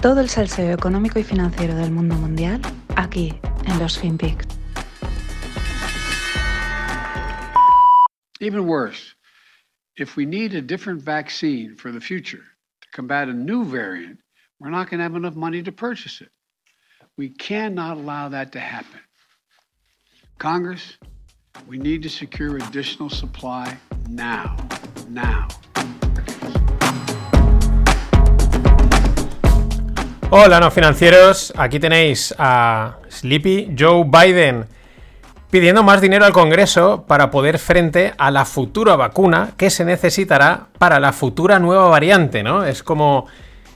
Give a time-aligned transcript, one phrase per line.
[0.00, 2.60] Todo el salseo económico y financiero del mundo mundial
[2.94, 3.34] aquí
[3.66, 4.46] en los FinPix.
[8.40, 9.16] Even worse,
[9.96, 12.44] if we need a different vaccine for the future
[12.80, 14.20] to combat a new variant,
[14.60, 16.30] we're not going to have enough money to purchase it.
[17.16, 19.00] We cannot allow that to happen.
[20.38, 20.96] Congress,
[21.66, 23.76] we need to secure additional supply
[24.08, 24.56] now.
[25.08, 25.48] Now.
[30.30, 31.54] Hola, no financieros.
[31.56, 34.66] Aquí tenéis a Sleepy Joe Biden
[35.50, 40.66] pidiendo más dinero al Congreso para poder frente a la futura vacuna que se necesitará
[40.78, 42.64] para la futura nueva variante, ¿no?
[42.64, 43.26] Es como...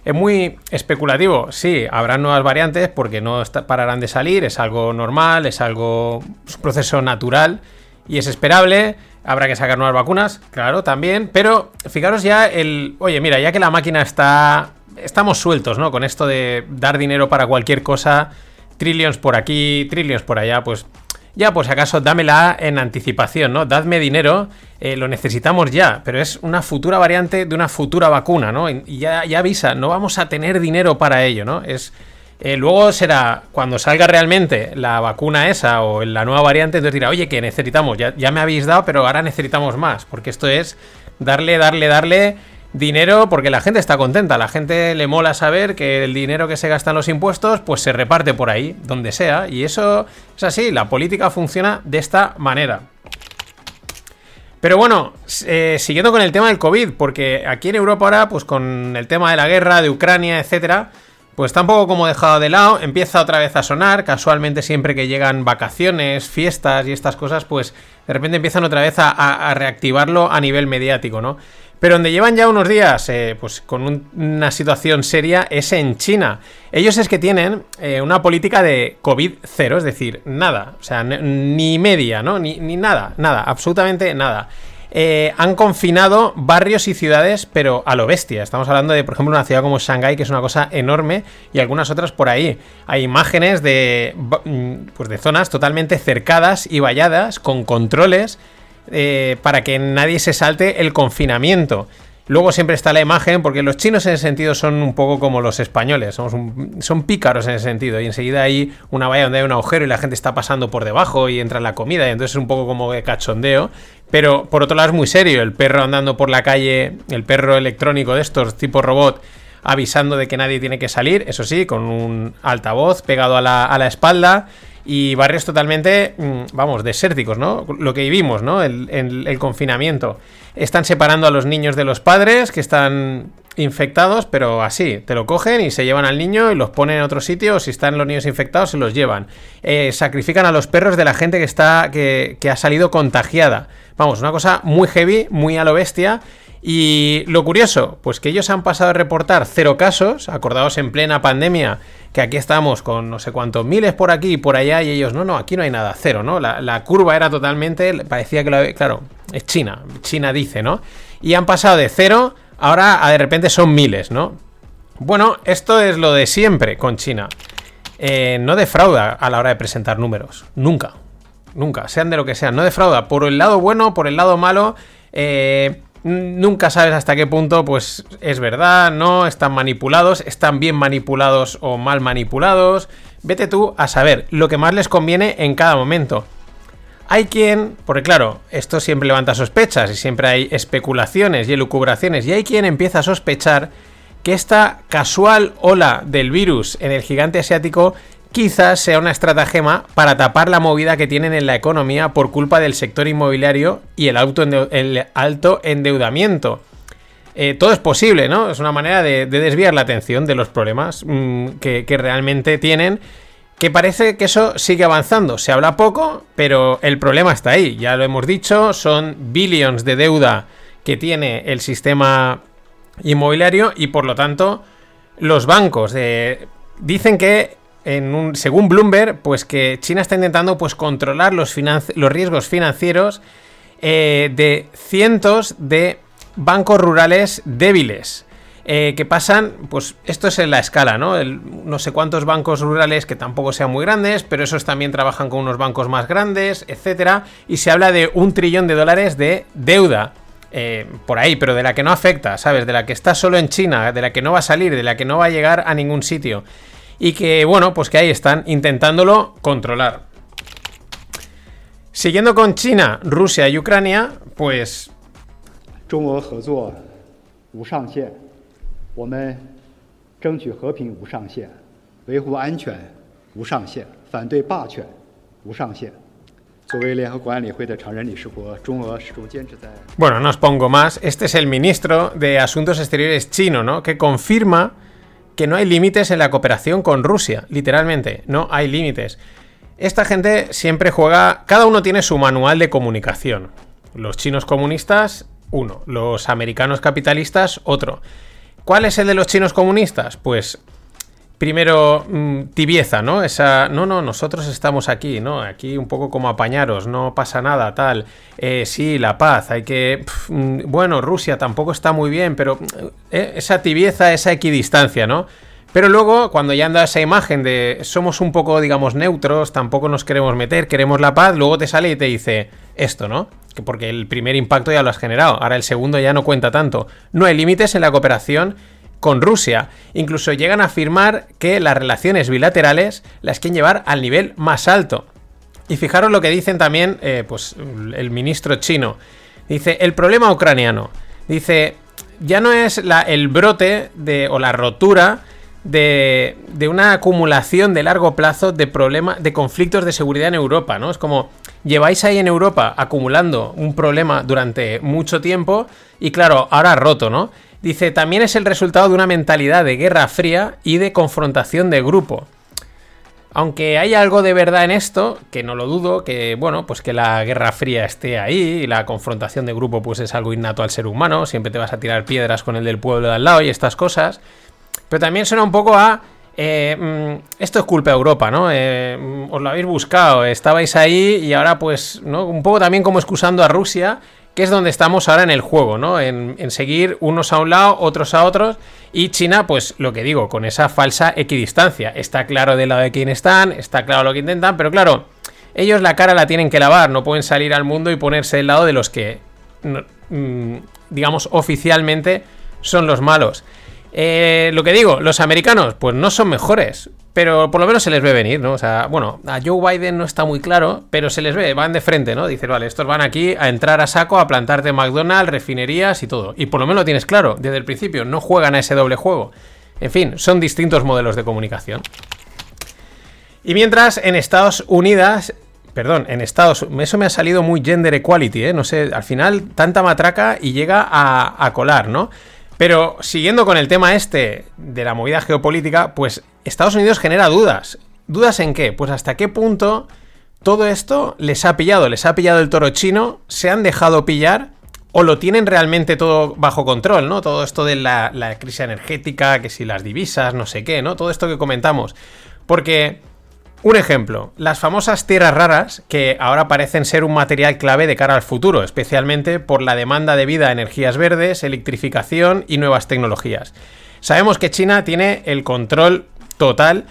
[0.05, 5.47] Es muy especulativo, sí, habrá nuevas variantes porque no pararán de salir, es algo normal,
[5.47, 7.61] es algo, es un proceso natural
[8.09, 13.21] y es esperable, habrá que sacar nuevas vacunas, claro, también, pero fijaros ya el, oye,
[13.21, 15.91] mira, ya que la máquina está, estamos sueltos, ¿no?
[15.91, 18.31] Con esto de dar dinero para cualquier cosa,
[18.77, 20.87] trillions por aquí, trillions por allá, pues
[21.35, 23.65] ya, pues acaso dámela en anticipación, ¿no?
[23.65, 24.49] Dadme dinero,
[24.81, 28.69] eh, lo necesitamos ya, pero es una futura variante de una futura vacuna, ¿no?
[28.69, 31.63] Y ya, ya avisa, no vamos a tener dinero para ello, ¿no?
[31.63, 31.93] Es.
[32.45, 37.09] Eh, luego será cuando salga realmente la vacuna esa o la nueva variante, entonces dirá,
[37.09, 40.77] oye, que necesitamos, ya, ya me habéis dado, pero ahora necesitamos más, porque esto es
[41.21, 42.37] darle, darle, darle
[42.73, 46.57] dinero porque la gente está contenta, la gente le mola saber que el dinero que
[46.57, 50.07] se gasta en los impuestos pues se reparte por ahí, donde sea, y eso
[50.37, 52.81] es así, la política funciona de esta manera.
[54.61, 55.13] Pero bueno,
[55.47, 59.09] eh, siguiendo con el tema del COVID, porque aquí en Europa ahora, pues con el
[59.09, 60.91] tema de la guerra, de Ucrania, etcétera,
[61.35, 64.95] pues está un poco como dejado de lado, empieza otra vez a sonar, casualmente siempre
[64.95, 67.75] que llegan vacaciones, fiestas y estas cosas, pues
[68.07, 71.39] de repente empiezan otra vez a reactivarlo a nivel mediático, ¿no?
[71.83, 76.39] Pero donde llevan ya unos días eh, pues con una situación seria es en China.
[76.71, 81.03] Ellos es que tienen eh, una política de COVID cero, es decir, nada, o sea,
[81.03, 82.39] ni media, ¿no?
[82.39, 84.49] Ni, nada, nada, absolutamente nada.
[84.93, 88.45] Eh, han confinado barrios y ciudades, pero a lo bestia.
[88.45, 91.59] Estamos hablando de, por ejemplo, una ciudad como Shanghái, que es una cosa enorme, y
[91.59, 92.61] algunas otras por ahí.
[92.87, 98.39] Hay imágenes de, mm, pues de zonas totalmente cercadas y valladas, con controles
[98.91, 101.89] eh, para que nadie se salte el confinamiento.
[102.29, 105.41] Luego siempre está la imagen, porque los chinos en ese sentido son un poco como
[105.41, 109.51] los españoles, son pícaros en ese sentido, y enseguida hay una valla donde hay un
[109.51, 112.37] agujero y la gente está pasando por debajo y entra la comida, y entonces es
[112.37, 113.71] un poco como de cachondeo,
[114.13, 117.57] pero por otro lado es muy serio, el perro andando por la calle, el perro
[117.57, 119.21] electrónico de estos tipo robot,
[119.65, 123.65] avisando de que nadie tiene que salir, eso sí, con un altavoz pegado a la,
[123.65, 124.47] a la espalda,
[124.85, 127.67] y barrios totalmente, mm, vamos, desérticos, ¿no?
[127.79, 128.63] Lo que vivimos, ¿no?
[128.63, 130.19] El, el, confinamiento.
[130.55, 135.27] Están separando a los niños de los padres que están infectados, pero así, te lo
[135.27, 137.99] cogen y se llevan al niño y los ponen en otro sitio, o si están
[137.99, 139.29] los niños infectados, se los llevan.
[139.63, 143.69] Eh, sacrifican a los perros de la gente que está, que, que ha salido contagiada.
[143.97, 146.21] Vamos, una cosa muy heavy, muy a lo bestia.
[146.65, 151.21] Y lo curioso, pues que ellos han pasado a reportar cero casos, acordados en plena
[151.21, 151.81] pandemia,
[152.13, 155.15] que aquí estamos con no sé cuántos miles por aquí y por allá, y ellos,
[155.15, 156.41] no, no, aquí no hay nada, cero, ¿no?
[156.41, 159.03] La, curva era totalmente, parecía que lo claro,
[159.33, 160.83] es China, China dice, ¿no?
[161.23, 164.37] Y han pasado de cero, ahora de repente son miles, ¿no?
[164.99, 167.29] Bueno, esto es lo de siempre con China.
[167.99, 170.95] Eh, no defrauda a la hora de presentar números, nunca,
[171.55, 174.37] nunca, sean de lo que sean, no defrauda por el lado bueno, por el lado
[174.37, 174.75] malo,
[175.13, 181.59] eh nunca sabes hasta qué punto pues es verdad, no, están manipulados, están bien manipulados
[181.61, 182.89] o mal manipulados.
[183.23, 186.25] Vete tú a saber lo que más les conviene en cada momento.
[187.09, 192.33] Hay quien, porque claro, esto siempre levanta sospechas y siempre hay especulaciones y elucubraciones, y
[192.33, 193.71] hay quien empieza a sospechar
[194.23, 197.95] que esta casual ola del virus en el gigante asiático
[198.33, 202.61] quizás sea una estratagema para tapar la movida que tienen en la economía por culpa
[202.61, 206.61] del sector inmobiliario y el, alto endeudamiento.
[207.35, 208.51] Eh, todo es posible, ¿no?
[208.51, 213.01] Es una manera de, desviar la atención de los problemas mm, que, realmente tienen.
[213.59, 215.39] Que parece que eso sigue avanzando.
[215.39, 217.77] Se habla poco, pero el problema está ahí.
[217.77, 220.47] Ya lo hemos dicho, son billions de deuda
[220.85, 222.41] que tiene el sistema
[223.05, 224.65] inmobiliario y por lo tanto
[225.19, 225.95] los bancos
[226.81, 233.21] dicen que según Bloomberg, pues que China está intentando pues, controlar los, los riesgos financieros
[233.81, 235.99] eh, de cientos de
[236.37, 238.27] bancos rurales débiles.
[238.65, 241.17] Eh, que pasan, pues esto es en la escala, ¿no?
[241.25, 245.41] no sé cuántos bancos rurales que tampoco sean muy grandes, pero esos también trabajan con
[245.41, 250.13] unos bancos más grandes, etcétera, y se habla de un trillón de dólares de deuda.
[250.53, 252.67] eh, por ahí, pero de la que no afecta, ¿sabes?
[252.67, 254.83] De la que está solo en China, de la que no va a salir, de
[254.83, 256.45] la que no va a llegar a ningún sitio.
[257.05, 260.03] Y que, bueno, pues que ahí están intentándolo controlar.
[261.91, 264.89] Siguiendo con China, Rusia y Ucrania, pues...
[279.97, 281.01] Bueno, no os pongo más.
[281.03, 283.83] Este es el ministro de Asuntos Exteriores chino, ¿no?
[283.83, 284.75] Que confirma
[285.37, 287.47] que no hay límites en la cooperación con Rusia.
[287.49, 289.19] Literalmente, no hay límites.
[289.79, 291.45] Esta gente siempre juega.
[291.47, 293.51] Cada uno tiene su manual de comunicación.
[293.95, 295.83] Los chinos comunistas, uno.
[295.87, 298.01] Los americanos capitalistas, otro.
[298.65, 300.17] ¿Cuál es el de los chinos comunistas?
[300.17, 300.61] Pues
[301.43, 303.25] primero mm, tibieza, ¿no?
[303.25, 305.43] Esa, no, no, nosotros estamos aquí, ¿no?
[305.43, 308.07] Aquí un poco como apañaros, no pasa nada, tal.
[308.39, 310.05] Eh, sí, la paz, hay que...
[310.29, 312.61] Mm, bueno, Rusia tampoco está muy bien, pero
[313.11, 315.27] eh, esa tibieza, esa equidistancia, ¿no?
[315.73, 320.05] Pero luego, cuando ya anda esa imagen de somos un poco, digamos, neutros, tampoco nos
[320.05, 323.27] queremos meter, queremos la paz, luego te sale y te dice esto, ¿no?
[323.53, 326.53] Que porque el primer impacto ya lo has generado, ahora el segundo ya no cuenta
[326.53, 326.87] tanto.
[327.11, 328.55] No hay límites en la cooperación
[329.03, 329.69] con Rusia.
[329.95, 335.07] Incluso llegan a afirmar que las relaciones bilaterales las quieren llevar al nivel más alto.
[335.69, 337.57] Y fijaros lo que dicen también eh, pues,
[337.97, 338.97] el ministro chino.
[339.49, 340.91] Dice, el problema ucraniano.
[341.27, 341.75] Dice,
[342.21, 345.25] ya no es el brote de, o la rotura
[345.65, 350.79] de, de, una acumulación de largo plazo de problemas, de conflictos de seguridad en Europa,
[350.79, 350.91] ¿no?
[350.91, 351.31] Es como,
[351.65, 355.67] lleváis ahí en Europa acumulando un problema durante mucho tiempo
[355.99, 357.31] y claro, ahora roto, ¿no?
[357.63, 361.81] Dice, también es el resultado de una mentalidad de guerra fría y de confrontación de
[361.81, 362.27] grupo.
[363.35, 366.93] Aunque hay algo de verdad en esto, que no lo dudo, que bueno, pues que
[366.93, 370.71] la guerra fría esté ahí y la confrontación de grupo pues es algo innato al
[370.71, 373.41] ser humano, siempre te vas a tirar piedras con el del pueblo de al lado
[373.41, 374.21] y estas cosas.
[374.89, 376.03] Pero también suena un poco a...
[376.37, 378.51] Eh, mm, esto es culpa de Europa, ¿no?
[378.51, 382.27] Eh, mm, os lo habéis buscado, estabais ahí y ahora pues, ¿no?
[382.27, 384.01] Un poco también como excusando a Rusia
[384.35, 386.01] que es donde estamos ahora en el juego, ¿no?
[386.01, 388.57] En, seguir unos a un lado, otros a otros.
[388.93, 391.91] Y China, pues lo que digo, con esa falsa equidistancia.
[391.91, 395.07] Está claro del lado de quién están, está claro lo que intentan, pero claro,
[395.55, 398.47] ellos la cara la tienen que lavar, no pueden salir al mundo y ponerse del
[398.47, 399.19] lado de los que,
[399.63, 400.57] mm,
[400.89, 402.25] digamos, oficialmente
[402.63, 403.45] son los malos.
[403.93, 406.89] Eh, lo que digo, los americanos, pues no son mejores.
[407.13, 408.55] Pero por lo menos se les ve venir, ¿no?
[408.55, 411.75] O sea, bueno, a Joe Biden no está muy claro, pero se les ve, van
[411.75, 412.27] de frente, ¿no?
[412.27, 416.33] Dices, vale, estos van aquí a entrar a saco, a plantarte McDonald's, refinerías y todo.
[416.39, 418.97] Y por lo menos lo tienes claro, desde el principio, no juegan a ese doble
[418.97, 419.31] juego.
[419.81, 421.83] En fin, son distintos modelos de comunicación.
[423.45, 425.35] Y mientras en Estados Unidos,
[425.75, 428.53] perdón, en Estados eso me ha salido muy gender equality, ¿eh?
[428.55, 432.11] No sé, al final tanta matraca y llega a, a colar, ¿no?
[432.63, 437.81] Pero siguiendo con el tema este de la movida geopolítica, pues Estados Unidos genera dudas.
[438.07, 438.73] ¿Dudas en qué?
[438.73, 439.89] Pues hasta qué punto
[440.45, 444.51] todo esto les ha pillado, les ha pillado el toro chino, se han dejado pillar
[444.93, 447.21] o lo tienen realmente todo bajo control, ¿no?
[447.21, 450.95] Todo esto de la, la crisis energética, que si las divisas, no sé qué, ¿no?
[450.95, 451.97] Todo esto que comentamos.
[452.47, 453.01] Porque
[453.65, 458.17] un ejemplo, las famosas tierras raras, que ahora parecen ser un material clave de cara
[458.17, 463.55] al futuro, especialmente por la demanda debida a energías verdes, electrificación y nuevas tecnologías.
[464.01, 466.07] Sabemos que China tiene el control
[466.39, 466.87] total,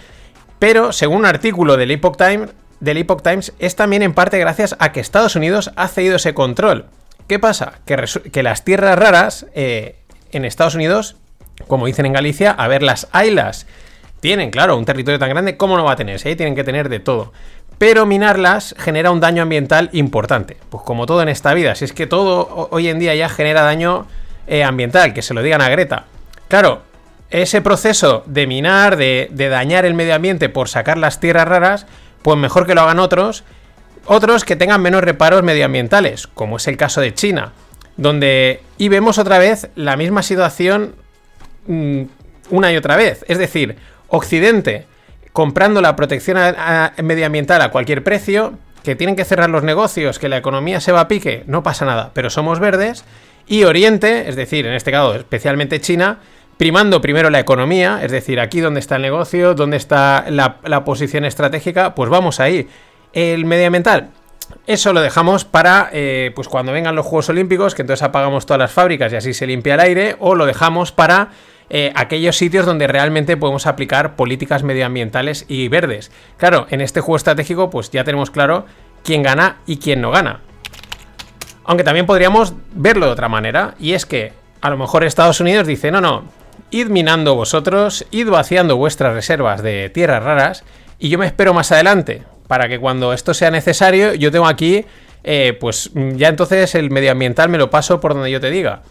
[0.60, 5.36] pero según un artículo del Epoch Times, es también en parte gracias a que Estados
[5.36, 6.86] Unidos ha cedido ese control.
[7.28, 7.80] ¿Qué pasa?
[7.86, 9.98] Que, las tierras raras eh,
[10.32, 11.18] en Estados Unidos,
[11.68, 13.68] como dicen en Galicia, a ver, las ailas
[14.22, 16.22] tienen, claro, un territorio tan grande, ¿cómo no va a tener?
[16.26, 17.34] ahí tienen que tener de todo.
[17.78, 20.56] Pero minarlas genera un daño ambiental importante.
[20.70, 23.64] Pues como todo en esta vida, si es que todo hoy en día ya genera
[23.64, 24.06] daño
[24.48, 26.06] eh, ambiental, que se lo digan a Greta.
[26.48, 26.84] Claro,
[27.32, 31.88] ese proceso de minar, de, de dañar el medio ambiente por sacar las tierras raras,
[32.22, 33.44] pues mejor que lo hagan otros.
[34.06, 37.54] Otros que tengan menos reparos medioambientales, como es el caso de China,
[37.98, 40.96] donde y vemos otra vez la misma situación
[41.66, 42.04] mm,
[42.52, 43.26] una y otra vez.
[43.28, 43.78] Es decir,
[44.12, 44.86] Occidente
[45.34, 46.38] comprando la protección
[47.02, 48.54] medioambiental a cualquier precio,
[48.84, 51.86] que tienen que cerrar los negocios, que la economía se va a pique, no pasa
[51.86, 53.06] nada, pero somos verdes.
[53.48, 56.20] Y Oriente, es decir, en este caso especialmente China,
[56.58, 61.26] primando primero la economía, es decir, aquí donde está el negocio, donde está la, posición
[61.26, 62.68] estratégica, pues vamos ahí.
[63.14, 64.10] El medioambiental,
[64.68, 68.60] eso lo dejamos para eh, pues cuando vengan los Juegos Olímpicos, que entonces apagamos todas
[68.60, 71.30] las fábricas y así se limpia el aire, o lo dejamos para
[71.74, 76.12] eh, aquellos sitios donde realmente podemos aplicar políticas medioambientales y verdes.
[76.36, 78.66] Claro, en este juego estratégico pues ya tenemos claro
[79.06, 80.42] quién gana y quién no gana.
[81.64, 85.66] Aunque también podríamos verlo de otra manera, y es que a lo mejor Estados Unidos
[85.66, 86.26] dice, no, no,
[86.72, 90.66] id minando vosotros, id vaciando vuestras reservas de tierras raras,
[91.00, 94.84] y yo me espero más adelante, para que cuando esto sea necesario, yo tengo aquí,
[95.24, 98.82] eh, pues ya entonces el medioambiental me lo paso por donde yo te diga.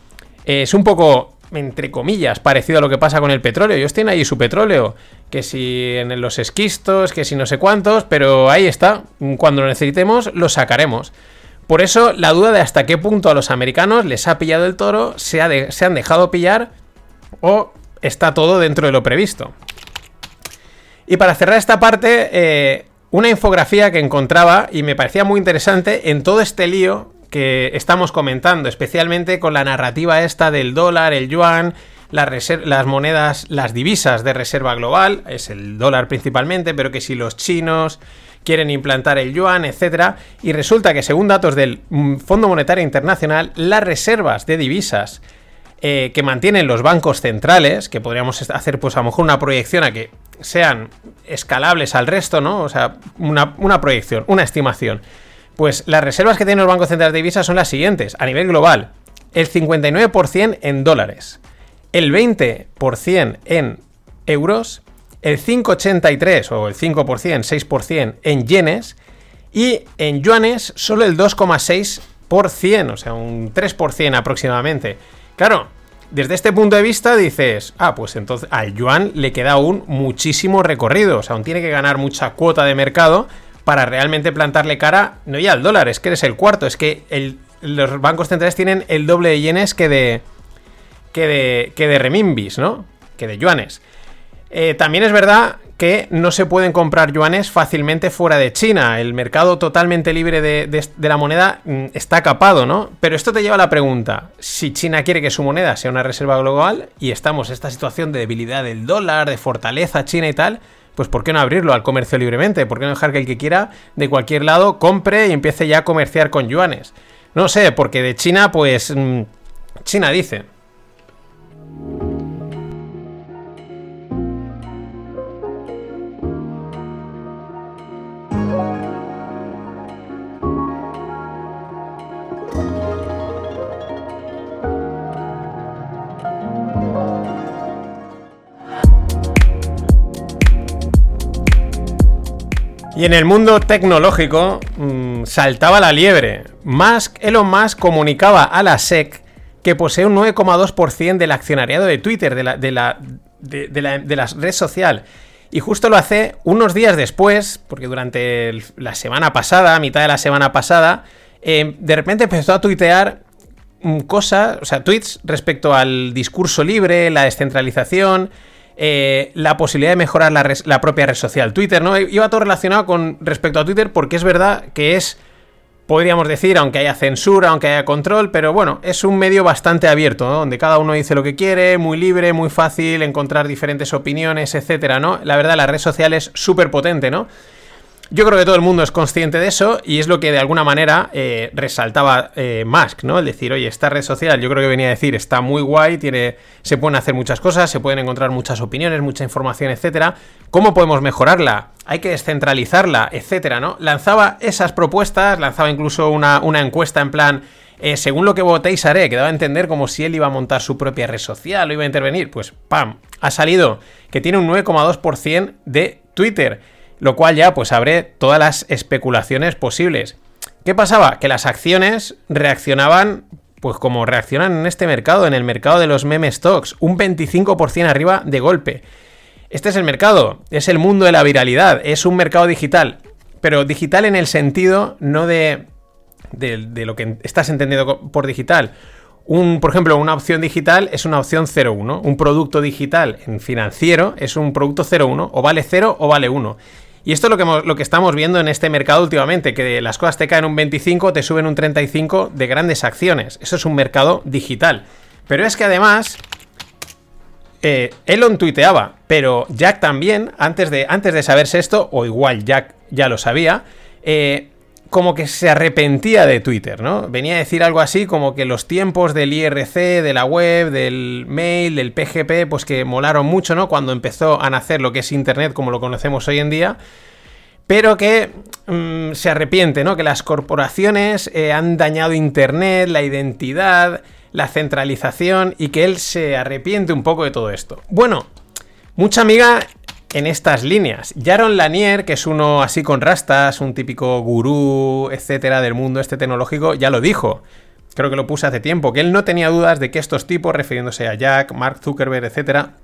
[0.47, 3.77] es un poco entre comillas, parecido a lo que pasa con el petróleo.
[3.77, 4.95] Ellos tienen ahí su petróleo,
[5.31, 9.03] que si en los esquistos, que si no sé cuántos, pero ahí está.
[9.37, 11.13] Cuando lo necesitemos, lo sacaremos.
[11.67, 14.77] Por eso, la duda de hasta qué punto a los americanos les ha pillado el
[14.77, 16.71] toro, se, han dejado pillar
[17.41, 19.53] o está todo dentro de lo previsto.
[21.07, 26.11] Y para cerrar esta parte, eh, una infografía que encontraba y me parecía muy interesante
[26.11, 31.29] en todo este lío que estamos comentando, especialmente con la narrativa esta del dólar, el
[31.29, 31.75] yuan,
[32.11, 37.37] las, monedas, las divisas de reserva global, es el dólar principalmente, pero que si los
[37.37, 38.01] chinos
[38.45, 41.81] quieren implantar el yuan, etcétera, y resulta que según datos del
[42.25, 45.23] Fondo Monetario Internacional, las reservas de divisas
[45.83, 49.85] eh, que mantienen los bancos centrales, que podríamos hacer pues a lo mejor una proyección
[49.85, 50.11] a que
[50.41, 50.89] sean
[51.27, 52.63] escalables al resto, ¿no?
[52.63, 55.01] O sea, una, una proyección, una estimación.
[55.61, 58.49] Pues las reservas que tienen los bancos centrales de divisas son las siguientes, a nivel
[58.49, 58.93] global.
[59.35, 61.39] El 59% en dólares,
[61.93, 63.79] el 20% en
[64.25, 64.81] euros,
[65.21, 68.97] el 5,83 o el 5%, 6% en yenes
[69.53, 74.97] y en yuanes solo el 2,6%, o sea, un 3% aproximadamente.
[75.37, 75.69] Claro,
[76.11, 80.63] desde este punto de vista dices, ah, pues entonces al yuan le queda aún muchísimo
[80.63, 83.29] recorrido, o sea, aún tiene que ganar mucha cuota de mercado
[83.65, 87.05] para realmente plantarle cara, no ya al dólar, es que eres el cuarto, es que
[87.61, 90.23] los bancos centrales tienen el doble de yenes que de,
[91.13, 92.85] que de, que de remimbis, ¿no?
[93.17, 93.83] Que de yuanes.
[94.51, 99.01] Eh, también es verdad que no se pueden comprar yuanes fácilmente fuera de China.
[99.01, 102.91] El mercado totalmente libre de, de, la moneda mm, está capado, ¿no?
[103.01, 106.03] Pero esto te lleva a la pregunta, si China quiere que su moneda sea una
[106.03, 110.35] reserva global y estamos en esta situación de debilidad del dólar, de fortaleza china y
[110.35, 110.61] tal,
[110.95, 112.67] pues ¿por qué no abrirlo al comercio libremente?
[112.67, 115.79] ¿Por qué no dejar que el que quiera de cualquier lado compre y empiece ya
[115.79, 116.95] a comerciar con yuanes?
[117.35, 118.95] No sé, porque de China, pues...
[118.95, 119.23] Mm,
[119.85, 120.45] China dice.
[142.97, 146.45] Y en el mundo tecnológico mm, saltaba la liebre.
[146.65, 149.23] Musk, Elon Musk comunicaba a la SEC
[149.63, 152.99] que posee un 9,2% del accionariado de Twitter, de la, de, la,
[153.41, 155.05] de, la, red social.
[155.51, 160.19] Y justo lo hace unos días después, porque durante la semana pasada, mitad de la
[160.19, 161.05] semana pasada,
[161.43, 163.21] eh, de repente empezó a tuitear
[163.83, 168.31] mm, cosas, o sea, tweets respecto al discurso libre, la descentralización,
[168.83, 171.99] eh, la posibilidad de mejorar la, propia red social Twitter, ¿no?
[171.99, 175.19] Iba todo relacionado con respecto a Twitter porque es verdad que es,
[175.87, 180.27] podríamos decir, aunque haya censura, aunque haya control, pero bueno, es un medio bastante abierto,
[180.27, 180.37] ¿no?
[180.37, 184.99] Donde cada uno dice lo que quiere, muy libre, muy fácil encontrar diferentes opiniones, etcétera,
[184.99, 185.21] ¿no?
[185.25, 187.29] La verdad, la red social es súper potente, ¿no?
[188.13, 190.41] Yo creo que todo el mundo es consciente de eso y es lo que de
[190.41, 193.21] alguna manera eh, resaltaba eh, Musk, ¿no?
[193.21, 195.97] El decir, oye, esta red social, yo creo que venía a decir, está muy guay,
[195.97, 200.17] tiene, se pueden hacer muchas cosas, se pueden encontrar muchas opiniones, mucha información, etcétera.
[200.51, 201.69] ¿Cómo podemos mejorarla?
[201.87, 203.77] Hay que descentralizarla, etcétera, ¿no?
[203.79, 207.43] Lanzaba esas propuestas, lanzaba incluso una, encuesta en plan,
[207.79, 210.31] eh, según lo que votéis haré, que daba a entender como si él iba a
[210.31, 212.29] montar su propia red social o iba a intervenir.
[212.33, 212.97] Pues, ¡pam!
[213.21, 213.79] Ha salido
[214.11, 220.17] que tiene un 9,2% de Twitter lo cual ya pues abre todas las especulaciones posibles.
[220.65, 221.19] ¿Qué pasaba?
[221.19, 223.25] Que las acciones reaccionaban
[223.61, 227.87] pues como reaccionan en este mercado, en el mercado de los meme stocks, un 25%
[227.87, 228.83] arriba de golpe.
[229.51, 232.99] Este es el mercado, es el mundo de la viralidad, es un mercado digital,
[233.41, 235.67] pero digital en el sentido no de,
[236.33, 238.73] de, lo que estás entendiendo por digital.
[239.27, 242.01] Un, por ejemplo, una opción digital es una opción 0,1.
[242.03, 245.31] Un producto digital en financiero es un producto 0,1.
[245.33, 246.57] O vale 0 o vale 1.
[247.05, 249.99] Y esto es lo que, lo que estamos viendo en este mercado últimamente, que las
[249.99, 253.39] cosas te caen un 25, te suben un 35 de grandes acciones.
[253.41, 254.85] Eso es un mercado digital.
[255.27, 256.19] Pero es que además,
[257.63, 262.75] eh, Elon tuiteaba, pero Jack también, antes de, antes de saberse esto, o igual Jack
[262.91, 263.65] ya lo sabía,
[264.03, 264.50] eh,
[264.91, 267.09] como que se arrepentía de Twitter, ¿no?
[267.09, 271.27] Venía a decir algo así como que los tiempos del IRC, de la web, del
[271.29, 273.69] mail, del PGP, pues que molaron mucho, ¿no?
[273.69, 276.77] Cuando empezó a nacer lo que es Internet como lo conocemos hoy en día.
[277.69, 278.31] pero que
[278.67, 279.97] mm, se arrepiente, ¿no?
[279.97, 286.37] Que las corporaciones eh, han dañado Internet, la identidad, la centralización y que él se
[286.37, 287.81] arrepiente un poco de todo esto.
[287.89, 288.27] Bueno,
[288.97, 289.61] mucha amiga
[290.13, 291.15] en estas líneas.
[291.23, 296.17] Jaron Lanier, que es uno así con rastas, un típico gurú, etcétera, del mundo este
[296.17, 297.43] tecnológico, ya lo dijo.
[297.95, 300.55] Creo que lo puse hace tiempo, que él no tenía dudas de que estos tipos,
[300.55, 302.75] refiriéndose a Jack, Mark Zuckerberg, etcétera,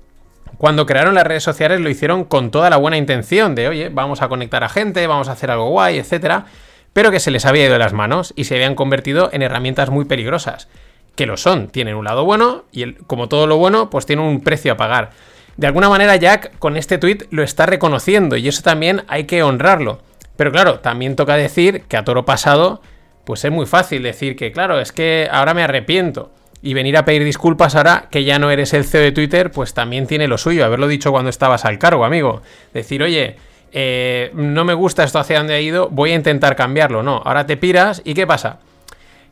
[0.57, 4.21] cuando crearon las redes sociales lo hicieron con toda la buena intención de, oye, vamos
[4.21, 6.45] a conectar a gente, vamos a hacer algo guay, etcétera,
[6.93, 9.89] pero que se les había ido de las manos y se habían convertido en herramientas
[9.89, 10.67] muy peligrosas.
[11.15, 14.41] Que lo son, tienen un lado bueno y como todo lo bueno, pues tiene un
[14.41, 15.11] precio a pagar.
[15.57, 19.41] De alguna manera Jack con este tweet lo está reconociendo y eso también hay que
[19.41, 19.99] honrarlo.
[20.35, 22.81] Pero claro, también toca decir que a toro pasado,
[23.25, 26.31] pues es muy fácil decir que, claro, es que ahora me arrepiento.
[26.61, 29.73] Y venir a pedir disculpas ahora que ya no eres el CEO de Twitter, pues
[29.73, 30.65] también tiene lo suyo.
[30.65, 32.41] Haberlo dicho cuando estabas al cargo, amigo.
[32.73, 33.37] Decir, oye,
[33.71, 37.03] eh, no me gusta esto hacia dónde ha ido, voy a intentar cambiarlo.
[37.03, 38.59] No, ahora te piras y ¿qué pasa?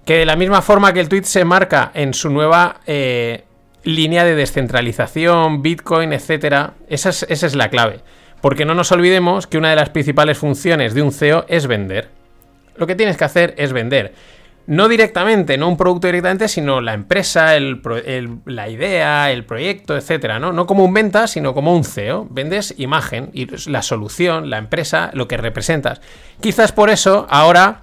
[0.05, 3.43] Que de la misma forma que el tweet se marca en su nueva eh,
[3.85, 6.73] línea de descentralización, Bitcoin, etcétera.
[6.89, 8.01] Esa es, la clave.
[8.41, 12.09] Porque no nos olvidemos que una de las principales funciones de un CEO es vender.
[12.75, 14.13] Lo que tienes que hacer es vender.
[14.67, 20.51] No directamente, no un producto directamente, sino la empresa, la idea, el proyecto, etcétera, ¿no?
[20.51, 22.27] No como un venta, sino como un CEO.
[22.31, 26.01] Vendes imagen y la solución, la empresa, lo que representas.
[26.41, 27.81] Quizás por eso ahora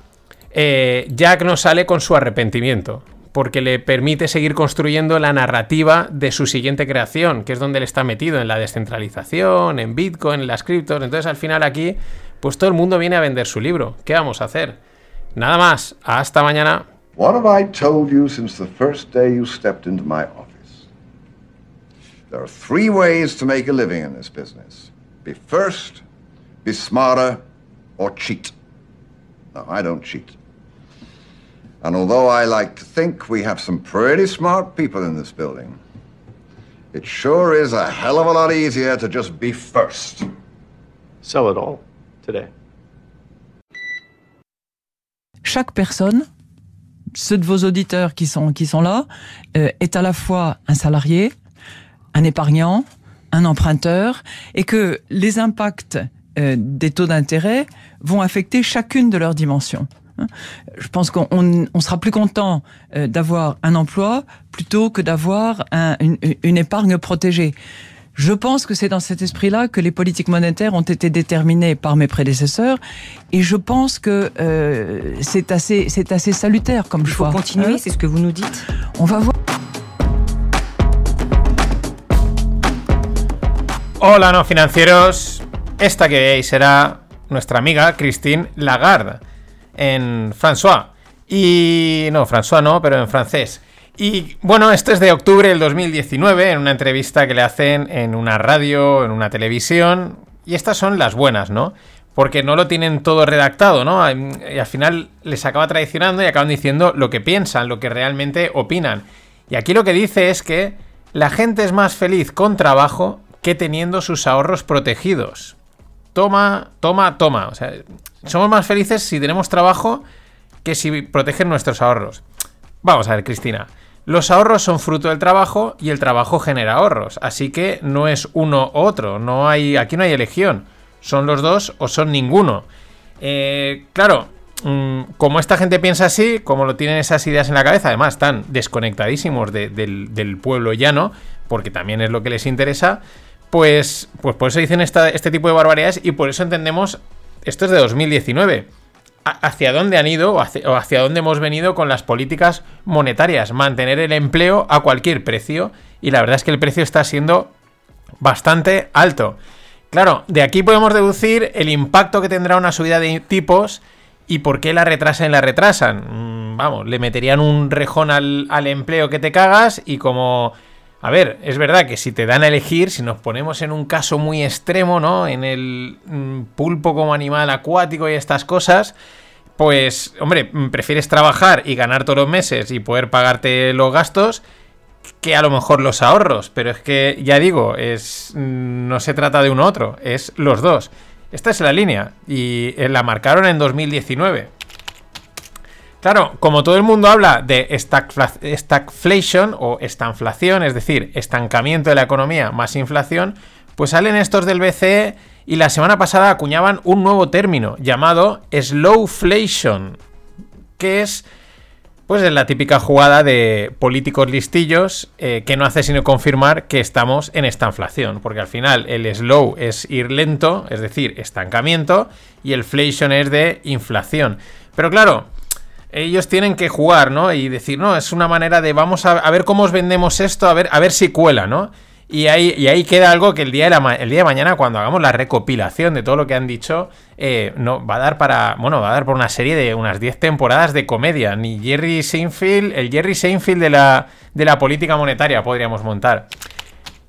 [0.51, 6.31] eh, Jack no sale con su arrepentimiento porque le permite seguir construyendo la narrativa de
[6.33, 10.47] su siguiente creación, que es donde él está metido, en la descentralización, en Bitcoin, en
[10.47, 11.03] las criptos.
[11.03, 11.97] Entonces al final aquí,
[12.41, 13.97] pues todo el mundo viene a vender su libro.
[14.05, 14.79] ¿Qué vamos a hacer?
[15.35, 16.87] Nada más, hasta mañana.
[17.17, 20.87] What have I told you since the first day you stepped into my office?
[22.31, 24.91] There are three ways to make a living in this business.
[25.25, 26.03] Be first,
[26.65, 27.39] be smarter,
[27.97, 28.53] or cheat.
[29.55, 30.37] No, I don't cheat.
[31.85, 35.79] And although I like to think we have some pretty smart people in this building,
[36.93, 40.25] it sure is a hell of a lot easier to just be first.
[41.23, 41.81] Sell it all
[42.25, 42.47] today.
[45.43, 46.25] Chaque personne,
[47.15, 49.07] ceux de vos auditeurs qui sont, qui sont là,
[49.57, 51.33] euh, est à la fois un salarié,
[52.15, 52.85] un épargnant,
[53.33, 54.23] un emprunteur,
[54.55, 55.99] et que les impacts
[56.39, 57.67] euh, des taux d'intérêt
[58.01, 59.89] vont affecter chacune de leurs dimensions.
[60.19, 60.27] Hein.
[60.79, 62.63] Je pense qu'on on sera plus content
[62.97, 67.55] euh, d'avoir un emploi plutôt que d'avoir un, une, une, épargne protégée.
[68.15, 71.97] Je pense que c'est dans cet esprit-là que les politiques monétaires ont été déterminées par
[71.97, 72.79] mes prédécesseurs,
[73.33, 77.31] et je pense que euh, c'est assez, c'est assez salutaire comme Il choix.
[77.31, 78.67] faut continuer, Hein c'est ce que vous nous dites.
[78.99, 79.33] On va voir.
[84.01, 85.41] Hola, no financieros.
[85.79, 89.21] Esta que veis será nuestra amiga Christine Lagarde
[89.77, 90.87] en François.
[91.29, 93.63] Y no, François no, pero en francés.
[93.97, 98.15] Y bueno, esto es de octubre del 2019, en una entrevista que le hacen en
[98.15, 100.17] una radio, en una televisión.
[100.47, 101.75] Y estas son las buenas, ¿no?
[102.15, 104.03] Porque no lo tienen todo redactado, ¿no?
[104.11, 108.51] Y al final les acaba traicionando y acaban diciendo lo que piensan, lo que realmente
[108.55, 109.05] opinan.
[109.49, 110.75] Y aquí lo que dice es que
[111.13, 115.57] la gente es más feliz con trabajo que teniendo sus ahorros protegidos.
[116.13, 117.49] Toma, toma, toma.
[117.49, 117.73] O sea,
[118.25, 120.03] somos más felices si tenemos trabajo
[120.63, 122.23] que si protegen nuestros ahorros.
[122.83, 123.67] Vamos a ver, Cristina.
[124.05, 127.19] Los ahorros son fruto del trabajo y el trabajo genera ahorros.
[127.23, 129.19] Así que no es uno u otro.
[129.19, 130.65] No hay, aquí no hay elección.
[131.01, 132.65] Son los dos o son ninguno.
[133.21, 134.27] Eh, claro,
[134.65, 138.15] mm, como esta gente piensa así, como lo tienen esas ideas en la cabeza, además
[138.15, 141.13] están desconectadísimos de- del, del pueblo llano,
[141.49, 143.01] porque también es lo que les interesa,
[143.51, 146.99] pues, pues por eso dicen esta- este tipo de barbaridades y por eso entendemos,
[147.45, 148.69] esto es de 2019,
[149.25, 153.99] a- hacia dónde han ido o hacia, dónde hemos venido con las políticas monetarias, mantener
[153.99, 157.51] el empleo a cualquier precio y la verdad es que el precio está siendo
[158.21, 159.37] bastante alto.
[159.91, 163.83] Claro, de aquí podemos deducir el impacto que tendrá una subida de tipos
[164.27, 166.05] y por qué la retrasan y la retrasan.
[166.09, 170.53] Mm, Vamos, le meterían un rejón al empleo que te cagas y como...
[171.03, 173.87] A ver, es verdad que si te dan a elegir, si nos ponemos en un
[173.87, 175.27] caso muy extremo, ¿no?
[175.27, 178.95] En el mm, pulpo como animal acuático y estas cosas,
[179.57, 184.45] pues, hombre, mm, prefieres trabajar y ganar todos los meses y poder pagarte los gastos
[185.21, 189.13] que a lo mejor los ahorros, pero es que ya digo, es mm, no se
[189.13, 190.93] trata de uno u otro, es los dos.
[191.33, 194.49] Esta es la línea y eh, la marcaron en 2019.
[196.03, 201.95] Claro, como todo el mundo habla de stagfla- stagflation o estanflación, es decir, estancamiento de
[201.95, 203.37] la economía más inflación,
[203.77, 205.15] pues salen estos del BCE
[205.47, 209.97] y la semana pasada acuñaban un nuevo término llamado slowflation,
[210.77, 211.25] que es
[212.09, 216.81] pues es la típica jugada de políticos listillos eh, que no hace sino confirmar que
[216.81, 222.09] estamos en esta inflación, porque al final el slow es ir lento, es decir, estancamiento,
[222.43, 224.39] y el flation es de inflación.
[224.75, 225.27] Pero claro,
[225.93, 227.33] ellos tienen que jugar, ¿no?
[227.33, 230.55] Y decir, no, es una manera de vamos a, ver cómo os vendemos esto, a
[230.55, 231.71] ver, a ver si cuela, ¿no?
[232.09, 234.79] Y ahí, y ahí queda algo que el día, de el día de mañana, cuando
[234.79, 238.57] hagamos la recopilación de todo lo que han dicho, eh, no, va a dar para.
[238.59, 241.37] Bueno, va a dar por una serie de unas 10 temporadas de comedia.
[241.37, 246.27] Ni Jerry Seinfeld, el Jerry Seinfeld de la, de la política monetaria podríamos montar.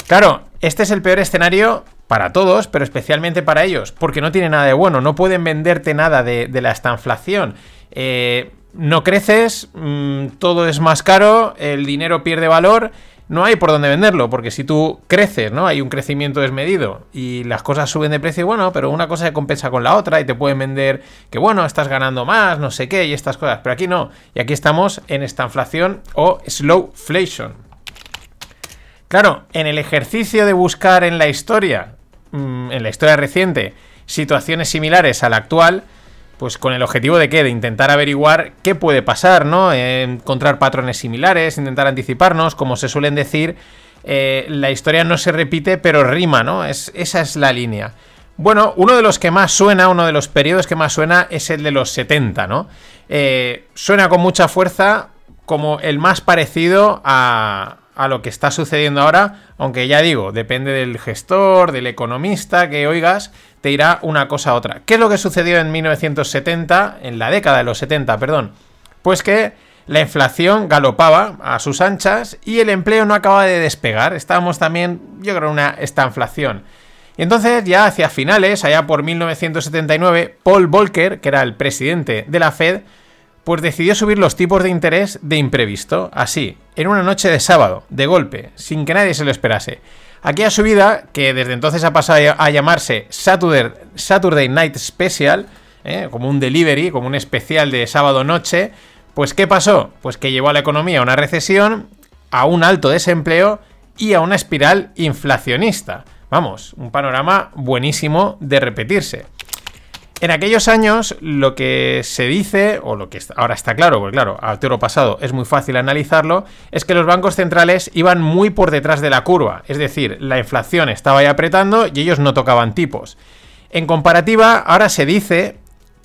[0.07, 4.49] Claro, este es el peor escenario para todos, pero especialmente para ellos, porque no tiene
[4.49, 7.55] nada de bueno, no pueden venderte nada de, de la estanflación.
[7.91, 12.91] Eh, no creces, mm, todo es más caro, el dinero pierde valor,
[13.29, 15.65] no hay por dónde venderlo, porque si tú creces, ¿no?
[15.65, 19.33] Hay un crecimiento desmedido y las cosas suben de precio, bueno, pero una cosa se
[19.33, 22.89] compensa con la otra y te pueden vender que, bueno, estás ganando más, no sé
[22.89, 27.53] qué, y estas cosas, pero aquí no, y aquí estamos en esta inflación o slowflation.
[29.07, 31.95] Claro, en el ejercicio de buscar en la historia,
[32.31, 33.73] mm, en la historia reciente,
[34.05, 35.83] situaciones similares a la actual,
[36.37, 37.43] pues con el objetivo de qué?
[37.43, 39.71] De intentar averiguar qué puede pasar, ¿no?
[39.73, 43.55] encontrar patrones similares, intentar anticiparnos, como se suelen decir,
[44.03, 46.65] eh, la historia no se repite, pero rima, ¿no?
[46.65, 47.93] Es, esa es la línea.
[48.35, 51.49] Bueno, uno de los que más suena, uno de los periodos que más suena es
[51.49, 52.67] el de los 70, ¿no?
[53.07, 55.09] Eh, suena con mucha fuerza
[55.45, 60.71] como el más parecido a, a lo que está sucediendo ahora, aunque ya digo, depende
[60.71, 64.81] del gestor, del economista que oigas, te irá una cosa a otra.
[64.85, 68.51] ¿Qué es lo que sucedió en 1970, en la década de los 70, perdón?
[69.01, 69.53] Pues que
[69.85, 74.13] la inflación galopaba a sus anchas y el empleo no acaba de despegar.
[74.13, 76.63] Estábamos también, yo creo, en una inflación.
[77.17, 82.39] Y entonces, ya hacia finales, allá por 1979, Paul Volcker, que era el presidente de
[82.39, 82.81] la Fed,
[83.43, 87.83] pues decidió subir los tipos de interés de imprevisto, así, en una noche de sábado,
[87.89, 89.81] de golpe, sin que nadie se lo esperase.
[90.21, 95.47] Aquella subida, que desde entonces ha pasado a llamarse Saturday, Night Special,
[95.83, 96.07] ¿eh?
[96.09, 98.71] como un delivery, como un especial de sábado noche,
[99.13, 99.91] pues ¿qué pasó?
[100.01, 101.87] Pues que llevó a la economía a una recesión,
[102.31, 103.59] a un alto desempleo
[103.97, 106.05] y a una espiral inflacionista.
[106.29, 109.25] Vamos, un panorama buenísimo de repetirse.
[110.23, 114.37] En aquellos años lo que se dice, o lo que ahora está claro, porque claro,
[114.41, 118.71] al toro pasado es muy fácil analizarlo, es que los bancos centrales iban muy por
[118.71, 122.73] detrás de la curva, es decir, la inflación estaba ahí apretando y ellos no tocaban
[122.73, 123.17] tipos.
[123.69, 125.57] En comparativa, ahora se dice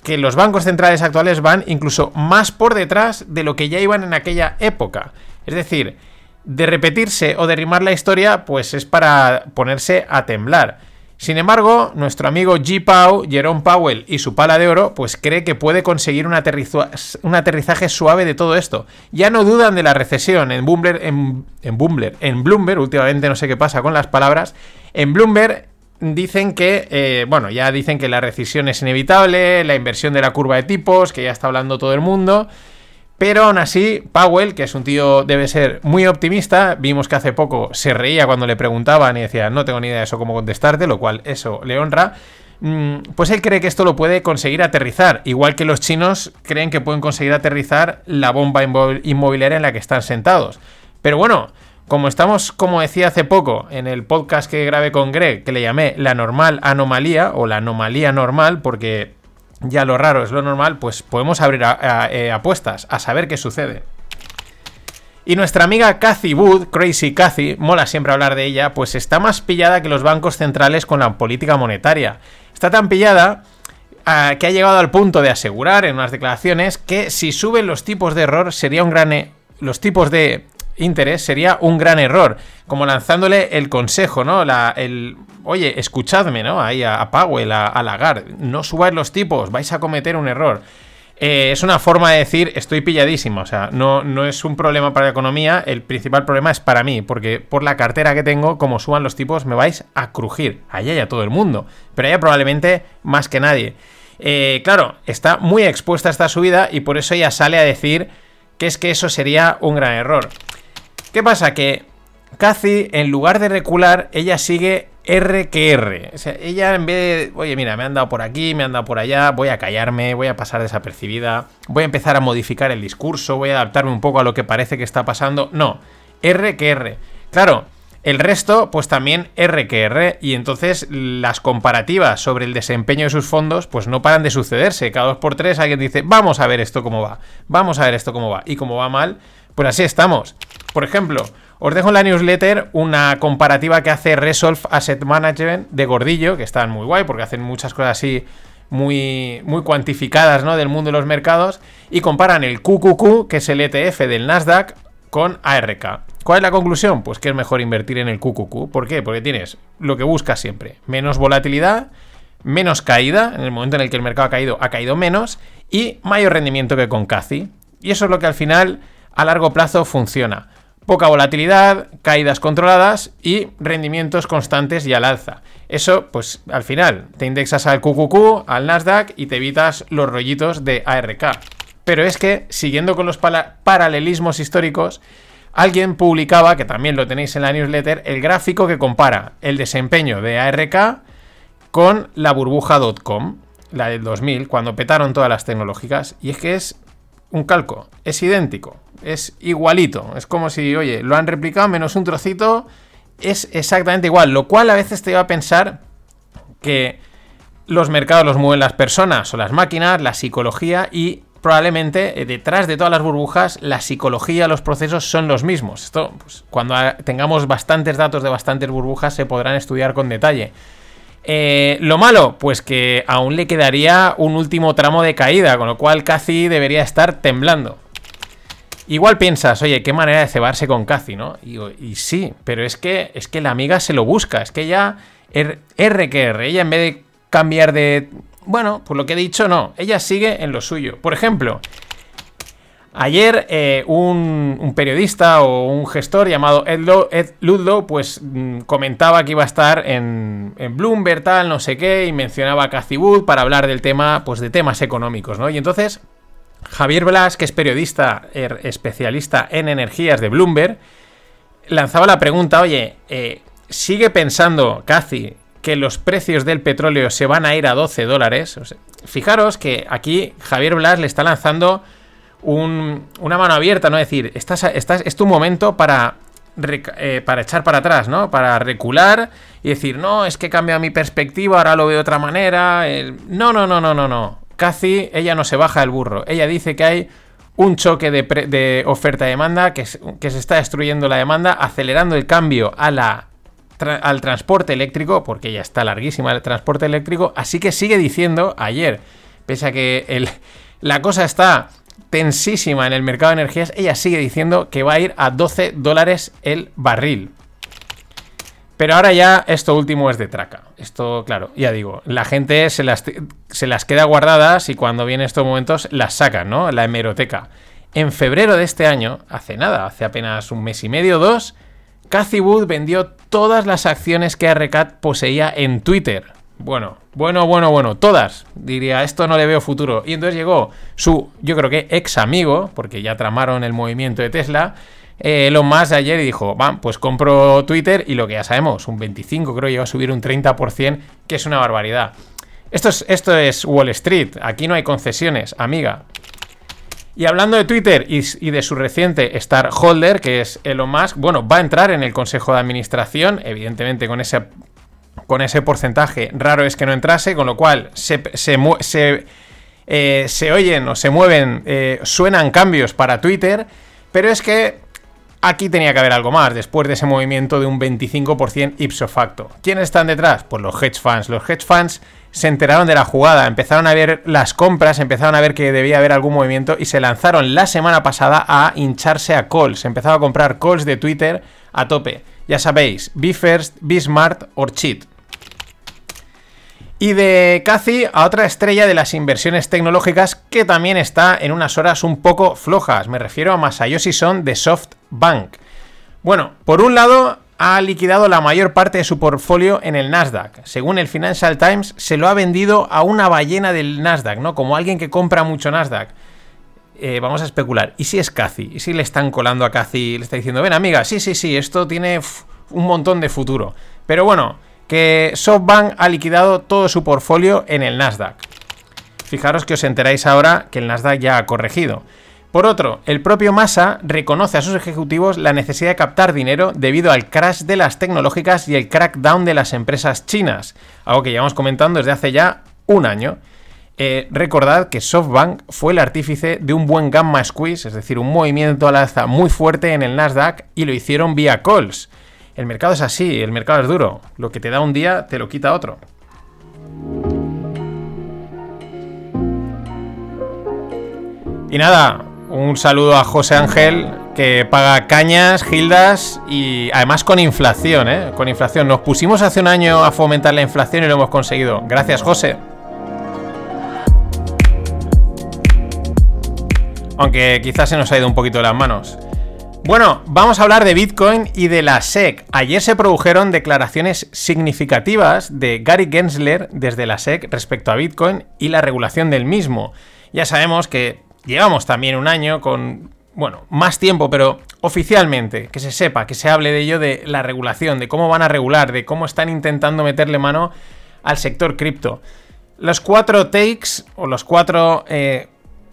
[0.03, 4.03] que los bancos centrales actuales van incluso más por detrás de lo que ya iban
[4.03, 5.13] en aquella época.
[5.45, 5.95] Es decir,
[6.43, 10.88] de repetirse o derrimar la historia, pues es para ponerse a temblar.
[11.19, 12.81] Sin embargo, nuestro amigo G.
[12.81, 17.89] Pau, Jerome Powell y su pala de oro, pues cree que puede conseguir un, aterrizaje
[17.89, 18.85] suave de todo esto.
[19.11, 21.77] Ya no dudan de la recesión en Bloomberg, en, en,
[22.21, 24.55] en Bloomberg, últimamente no sé qué pasa con las palabras,
[24.93, 25.67] en Bloomberg
[25.99, 30.31] dicen que, eh, bueno, ya dicen que la recesión es inevitable, la inversión de la
[30.31, 32.47] curva de tipos, que ya está hablando todo el mundo.
[33.19, 37.33] Pero aún así, Powell, que es un tío, debe ser muy optimista, vimos que hace
[37.33, 40.33] poco se reía cuando le preguntaban y decía, no tengo ni idea de eso cómo
[40.33, 42.13] contestarte, lo cual eso le honra.
[42.61, 46.69] Mm, pues él cree que esto lo puede conseguir aterrizar, igual que los chinos creen
[46.69, 50.61] que pueden conseguir aterrizar la bomba inmobiliaria en la que están sentados.
[51.01, 51.49] Pero bueno,
[51.89, 55.61] como estamos, como decía hace poco en el podcast que grabé con Greg, que le
[55.61, 59.18] llamé la normal anomalía o la anomalía normal, porque
[59.61, 61.61] ya lo raro es lo normal, pues podemos abrir
[62.11, 63.83] eh, apuestas a saber qué sucede.
[65.25, 69.41] Y nuestra amiga Cathy Wood, Crazy Cathy, mola siempre hablar de ella, pues está más
[69.41, 72.19] pillada que los bancos centrales con la política monetaria.
[72.53, 73.43] Está tan pillada
[74.05, 77.83] ah, que ha llegado al punto de asegurar en unas declaraciones que si suben los
[77.83, 79.13] tipos de error sería un gran...
[79.13, 80.47] E, los tipos de
[80.79, 82.37] interés sería un gran error.
[82.67, 84.45] Como lanzándole el consejo, ¿no?
[84.45, 86.61] La, el, oye, escuchadme, ¿no?
[86.61, 90.61] Ahí a, Powell, a, Lagarde, no subáis los tipos, vais a cometer un error.
[91.21, 94.93] Eh, es una forma de decir estoy pilladísimo, o sea, no, no es un problema
[94.93, 98.57] para la economía, el principal problema es para mí, porque por la cartera que tengo,
[98.57, 100.61] como suban los tipos, me vais a crujir.
[100.69, 103.75] Allá ya todo el mundo, pero allá probablemente más que nadie.
[104.19, 108.09] Eh, claro, está muy expuesta a esta subida y por eso ella sale a decir
[108.57, 110.29] que es que eso sería un gran error.
[111.11, 111.53] ¿Qué pasa?
[111.53, 111.83] Que
[112.37, 116.11] Cathy, en lugar de recular, ella sigue R que R.
[116.13, 118.73] O sea, ella en vez de, oye, mira, me han dado por aquí, me han
[118.73, 122.69] dado por allá, voy a callarme, voy a pasar desapercibida, voy a empezar a modificar
[122.69, 125.49] el discurso, voy a adaptarme un poco a lo que parece que está pasando.
[125.51, 125.79] No,
[126.21, 126.97] R que R.
[127.31, 127.65] Claro,
[128.01, 133.09] El resto, pues también R que R, y entonces las comparativas sobre el desempeño de
[133.09, 134.91] sus fondos, pues no paran de sucederse.
[134.91, 137.19] Cada dos por tres alguien dice, vamos a ver esto cómo va,
[137.49, 139.19] vamos a ver esto cómo va, y cómo va mal,
[139.59, 140.37] pues así estamos.
[140.71, 141.25] Por ejemplo,
[141.59, 146.43] os dejo en la newsletter una comparativa que hace Resolve Asset Management de Gordillo, que
[146.43, 148.23] están muy guay porque hacen muchas cosas así
[148.69, 150.55] muy, muy cuantificadas ¿no?
[150.55, 151.59] del mundo de los mercados
[151.91, 154.75] y comparan el QQQ, que es el ETF del Nasdaq,
[155.09, 156.03] con ARK.
[156.23, 157.03] ¿Cuál es la conclusión?
[157.03, 158.71] Pues que es mejor invertir en el QQQ.
[158.71, 159.03] ¿Por qué?
[159.03, 160.77] Porque tienes lo que buscas siempre.
[160.87, 161.87] Menos volatilidad,
[162.45, 163.33] menos caída.
[163.35, 165.37] En el momento en el que el mercado ha caído, ha caído menos.
[165.69, 167.49] Y mayor rendimiento que con CACI.
[167.81, 168.79] Y eso es lo que al final,
[169.19, 170.47] a largo plazo, funciona.
[170.85, 175.41] Poca volatilidad, caídas controladas y rendimientos constantes y al alza.
[175.67, 180.63] Eso, pues al final, te indexas al QQQ, al Nasdaq y te evitas los rollitos
[180.63, 181.37] de ARK.
[181.83, 185.01] Pero es que, siguiendo con los paralelismos históricos,
[185.51, 190.21] alguien publicaba, que también lo tenéis en la newsletter, el gráfico que compara el desempeño
[190.21, 191.01] de ARK
[191.71, 193.37] con la burbuja.com,
[193.73, 196.15] la del 2000, cuando petaron todas las tecnológicas.
[196.21, 196.79] Y es que es
[197.31, 200.13] un calco, es idéntico, es igualito.
[200.15, 202.67] Es como si, oye, lo han replicado menos un trocito,
[203.21, 204.31] es exactamente igual.
[204.31, 205.81] Lo cual a veces te iba a pensar
[206.61, 206.99] que
[207.67, 212.67] los mercados los mueven las personas o las máquinas, la psicología y probablemente eh, detrás
[212.67, 215.85] de todas las burbujas la psicología, los procesos son los mismos.
[215.85, 220.51] Esto, pues, cuando tengamos bastantes datos de bastantes burbujas se podrán estudiar con detalle.
[221.23, 225.77] Eh, lo malo, pues que aún le quedaría un último tramo de caída, con lo
[225.77, 227.77] cual casi debería estar temblando.
[228.89, 231.37] Igual piensas, oye, qué manera de cebarse con Cathy, ¿no?
[231.43, 234.97] Y, sí, pero es que, es que la amiga se lo busca, es que ella,
[235.31, 238.09] R, R que R, ella en vez de cambiar de
[238.49, 239.73] bueno, por lo que he dicho, no.
[239.77, 240.97] Ella sigue en lo suyo.
[240.99, 241.59] Por ejemplo,
[242.93, 249.43] ayer eh, un, periodista o un gestor llamado Ed, Ludlow, pues mm, comentaba que iba
[249.43, 253.67] a estar en, Bloomberg, tal, no sé qué, y mencionaba a Cathy Wood para hablar
[253.67, 255.47] del tema, pues de temas económicos, ¿no?
[255.51, 255.99] Y entonces,
[256.63, 260.77] Javier Blas, que es periodista er, especialista en energías de Bloomberg,
[261.67, 267.45] lanzaba la pregunta, oye, eh, ¿sigue pensando Cathy que los precios del petróleo se van
[267.45, 268.59] a ir a 12 dólares.
[269.05, 271.83] fijaros que aquí Javier Blas le está lanzando
[272.41, 273.97] una mano abierta, ¿no?
[273.97, 276.15] Es decir, estás, estás, es tu momento para,
[276.97, 278.31] eh, para echar para atrás, ¿no?
[278.31, 279.29] Para recular
[279.61, 282.85] y decir, no, es que he cambiado mi perspectiva, ahora lo veo de otra manera.
[283.27, 284.39] No, no, no, no, no, no.
[284.59, 286.25] Casi ella no se baja del burro.
[286.27, 287.07] Ella dice que hay
[287.55, 289.85] un choque de, de oferta-demanda, que,
[290.19, 293.29] que se está destruyendo la demanda, acelerando el cambio a la
[293.79, 298.99] al transporte eléctrico, porque ya está larguísima el transporte eléctrico, así que sigue diciendo ayer,
[299.45, 300.27] pese a que
[300.81, 301.69] la cosa está
[302.09, 305.75] tensísima en el mercado de energías, ella sigue diciendo que va a ir a 12
[305.77, 307.31] dólares el barril.
[308.79, 310.61] Pero ahora ya esto último es de traca.
[310.77, 313.03] Esto, claro, ya digo, la gente se las,
[313.49, 316.71] se las queda guardadas y cuando vienen estos momentos las sacan, ¿no?
[316.71, 317.49] La hemeroteca.
[317.93, 321.55] En febrero de este año, hace nada, hace apenas un mes y medio, dos,
[322.07, 326.31] Cathy Wood vendió todas las acciones que Arrecat poseía en Twitter.
[326.57, 328.45] Bueno, bueno, bueno, bueno, todas.
[328.55, 330.03] Diría, esto no le veo futuro.
[330.05, 334.29] Y entonces llegó su, yo creo que ex amigo, porque ya tramaron el movimiento de
[334.29, 334.75] Tesla,
[335.19, 338.87] eh, Elon Musk ayer y dijo, va, pues compro Twitter y lo que ya sabemos,
[338.87, 342.13] un 25, creo iba a subir un 30%, que es una barbaridad.
[342.71, 346.03] Esto es, esto es Wall Street, aquí no hay concesiones, amiga.
[347.15, 351.45] Y hablando de Twitter y, de su reciente Star Holder, que es Elon Musk, bueno,
[351.45, 354.43] va a entrar en el consejo de administración, evidentemente con ese,
[355.27, 359.25] con ese porcentaje raro es que no entrase, con lo cual se, se,
[359.85, 363.67] eh, se oyen o se mueven, eh, suenan cambios para Twitter,
[364.13, 364.77] pero es que
[365.41, 369.49] aquí tenía que haber algo más después de ese movimiento de un 25% ipso facto.
[369.61, 370.43] ¿Quiénes están detrás?
[370.43, 371.29] Pues los hedge funds.
[371.29, 375.41] Los hedge funds se enteraron de la jugada, empezaron a ver las compras, empezaron a
[375.41, 379.47] ver que debía haber algún movimiento y se lanzaron la semana pasada a hincharse a
[379.47, 379.85] calls.
[379.85, 382.23] Empezaron a comprar calls de Twitter a tope.
[382.47, 385.05] Ya sabéis, Be First, Be Smart or Cheat.
[387.01, 391.77] Y de Cathy a otra estrella de las inversiones tecnológicas que también está en unas
[391.77, 393.07] horas un poco flojas.
[393.07, 395.55] Me refiero a Masayoshi Son de SoftBank.
[396.23, 400.65] Bueno, por un lado, ha liquidado la mayor parte de su portfolio en el Nasdaq.
[400.65, 404.53] Según el Financial Times, se lo ha vendido a una ballena del Nasdaq, ¿no?
[404.53, 406.09] Como alguien que compra mucho Nasdaq.
[406.99, 407.93] Eh, vamos a especular.
[407.95, 408.71] ¿Y si es Cathy?
[408.73, 410.17] ¿Y si le están colando a Cathy?
[410.17, 412.19] Le está diciendo, ven amiga, sí, sí, sí, esto tiene
[412.71, 413.73] un montón de futuro.
[414.05, 414.57] Pero bueno,
[414.89, 418.35] que SoftBank ha liquidado todo su portfolio en el Nasdaq.
[419.23, 422.01] Fijaros que os enteráis ahora que el Nasdaq ya ha corregido.
[422.51, 427.11] Por otro, el propio Massa reconoce a sus ejecutivos la necesidad de captar dinero debido
[427.11, 430.73] al crash de las tecnológicas y el crackdown de las empresas chinas,
[431.05, 433.37] algo que llevamos comentando desde hace ya un año.
[433.99, 438.33] Eh, recordad que SoftBank fue el artífice de un buen gamma squeeze, es decir, un
[438.33, 442.09] movimiento al alza muy fuerte en el Nasdaq y lo hicieron vía calls.
[442.59, 444.19] El mercado es así, el mercado es duro.
[444.35, 445.97] Lo que te da un día te lo quita otro.
[451.69, 458.09] Y nada, un saludo a José Ángel, que paga cañas, gildas y además con inflación,
[458.09, 458.31] ¿eh?
[458.35, 458.89] Con inflación.
[458.89, 461.83] Nos pusimos hace un año a fomentar la inflación y lo hemos conseguido.
[461.87, 462.57] Gracias, José.
[467.15, 469.17] Aunque quizás se nos ha ido un poquito de las manos.
[469.85, 472.45] Bueno, vamos a hablar de Bitcoin y de la SEC.
[472.51, 478.67] Ayer se produjeron declaraciones significativas de Gary Gensler desde la SEC respecto a Bitcoin y
[478.67, 479.93] la regulación del mismo.
[480.31, 485.91] Ya sabemos que llevamos también un año con, bueno, más tiempo, pero oficialmente, que se
[485.91, 489.05] sepa, que se hable de ello, de la regulación, de cómo van a regular, de
[489.05, 490.71] cómo están intentando meterle mano
[491.23, 492.21] al sector cripto.
[492.77, 495.47] Los cuatro takes o los cuatro eh,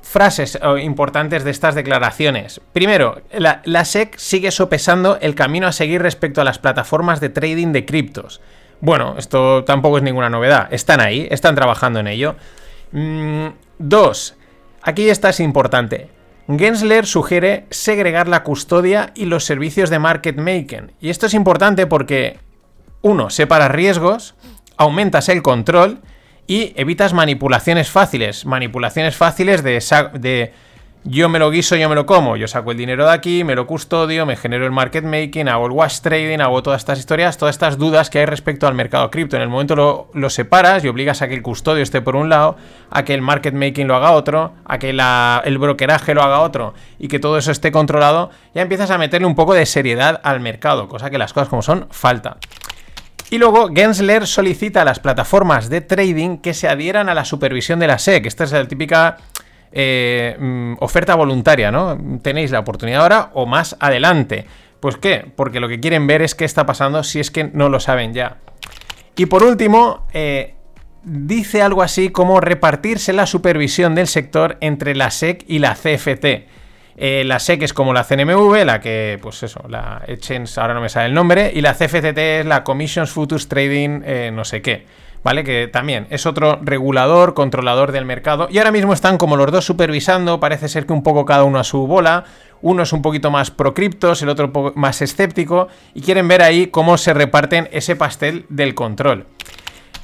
[0.09, 2.61] frases eh, importantes de estas declaraciones.
[2.73, 7.73] Primero, la, SEC sigue sopesando el camino a seguir respecto a las plataformas de trading
[7.73, 8.41] de criptos.
[8.81, 10.69] Bueno, esto tampoco es ninguna novedad.
[10.71, 12.37] Están ahí, están trabajando en ello.
[12.93, 14.37] Mm, dos,
[14.87, 16.11] Aquí esta es importante.
[16.47, 20.93] Gensler sugiere segregar la custodia y los servicios de market making.
[21.01, 22.39] Y esto es importante porque,
[23.03, 24.37] uno, separas riesgos,
[24.77, 26.03] aumentas el control
[26.47, 28.47] y evitas manipulaciones fáciles.
[28.47, 30.53] Manipulaciones fáciles de,
[31.05, 33.55] yo me lo guiso, yo me lo como, yo saco el dinero de aquí, me
[33.55, 37.39] lo custodio, me genero el market making, hago el wash trading, hago todas estas historias,
[37.39, 39.37] todas estas dudas que hay respecto al mercado cripto.
[39.37, 42.57] En el momento lo, separas y obligas a que el custodio esté por un lado,
[42.91, 46.75] a que el market making lo haga otro, a que el brokeraje lo haga otro
[46.99, 50.41] y que todo eso esté controlado, ya empiezas a meterle un poco de seriedad al
[50.41, 52.39] mercado, cosa que las cosas como son falta.
[53.31, 57.81] Y luego Gensler solicita a las plataformas de trading que se adhieran a la supervisión
[57.81, 58.27] de la SEC.
[58.27, 59.17] Esta es la típica
[59.73, 61.99] eh, mm, oferta voluntaria, ¿no?
[62.23, 64.47] Tenéis la oportunidad ahora o más adelante.
[64.79, 65.31] ¿Pues qué?
[65.35, 68.15] Porque lo que quieren ver es qué está pasando si es que no lo saben
[68.15, 68.37] ya.
[69.17, 70.55] Y por último, eh,
[71.03, 76.47] dice algo así como repartirse la supervisión del sector entre la SEC y la CFT.
[76.97, 80.81] Eh, la SEC es como la CNMV, la que, pues eso, la Exchange, ahora no
[80.81, 84.01] me sale el nombre, y la CFTT es la Commissions Futures Trading,
[84.33, 84.87] no sé qué.
[85.27, 85.43] ¿vale?
[85.43, 88.47] Que también es otro regulador, controlador del mercado.
[88.49, 91.59] Y ahora mismo están como los dos supervisando, parece ser que un poco cada uno
[91.59, 92.23] a su bola.
[92.63, 96.69] Uno es un poquito más pro criptos, el otro más escéptico, y quieren ver ahí
[96.69, 99.27] cómo se reparten ese pastel del control.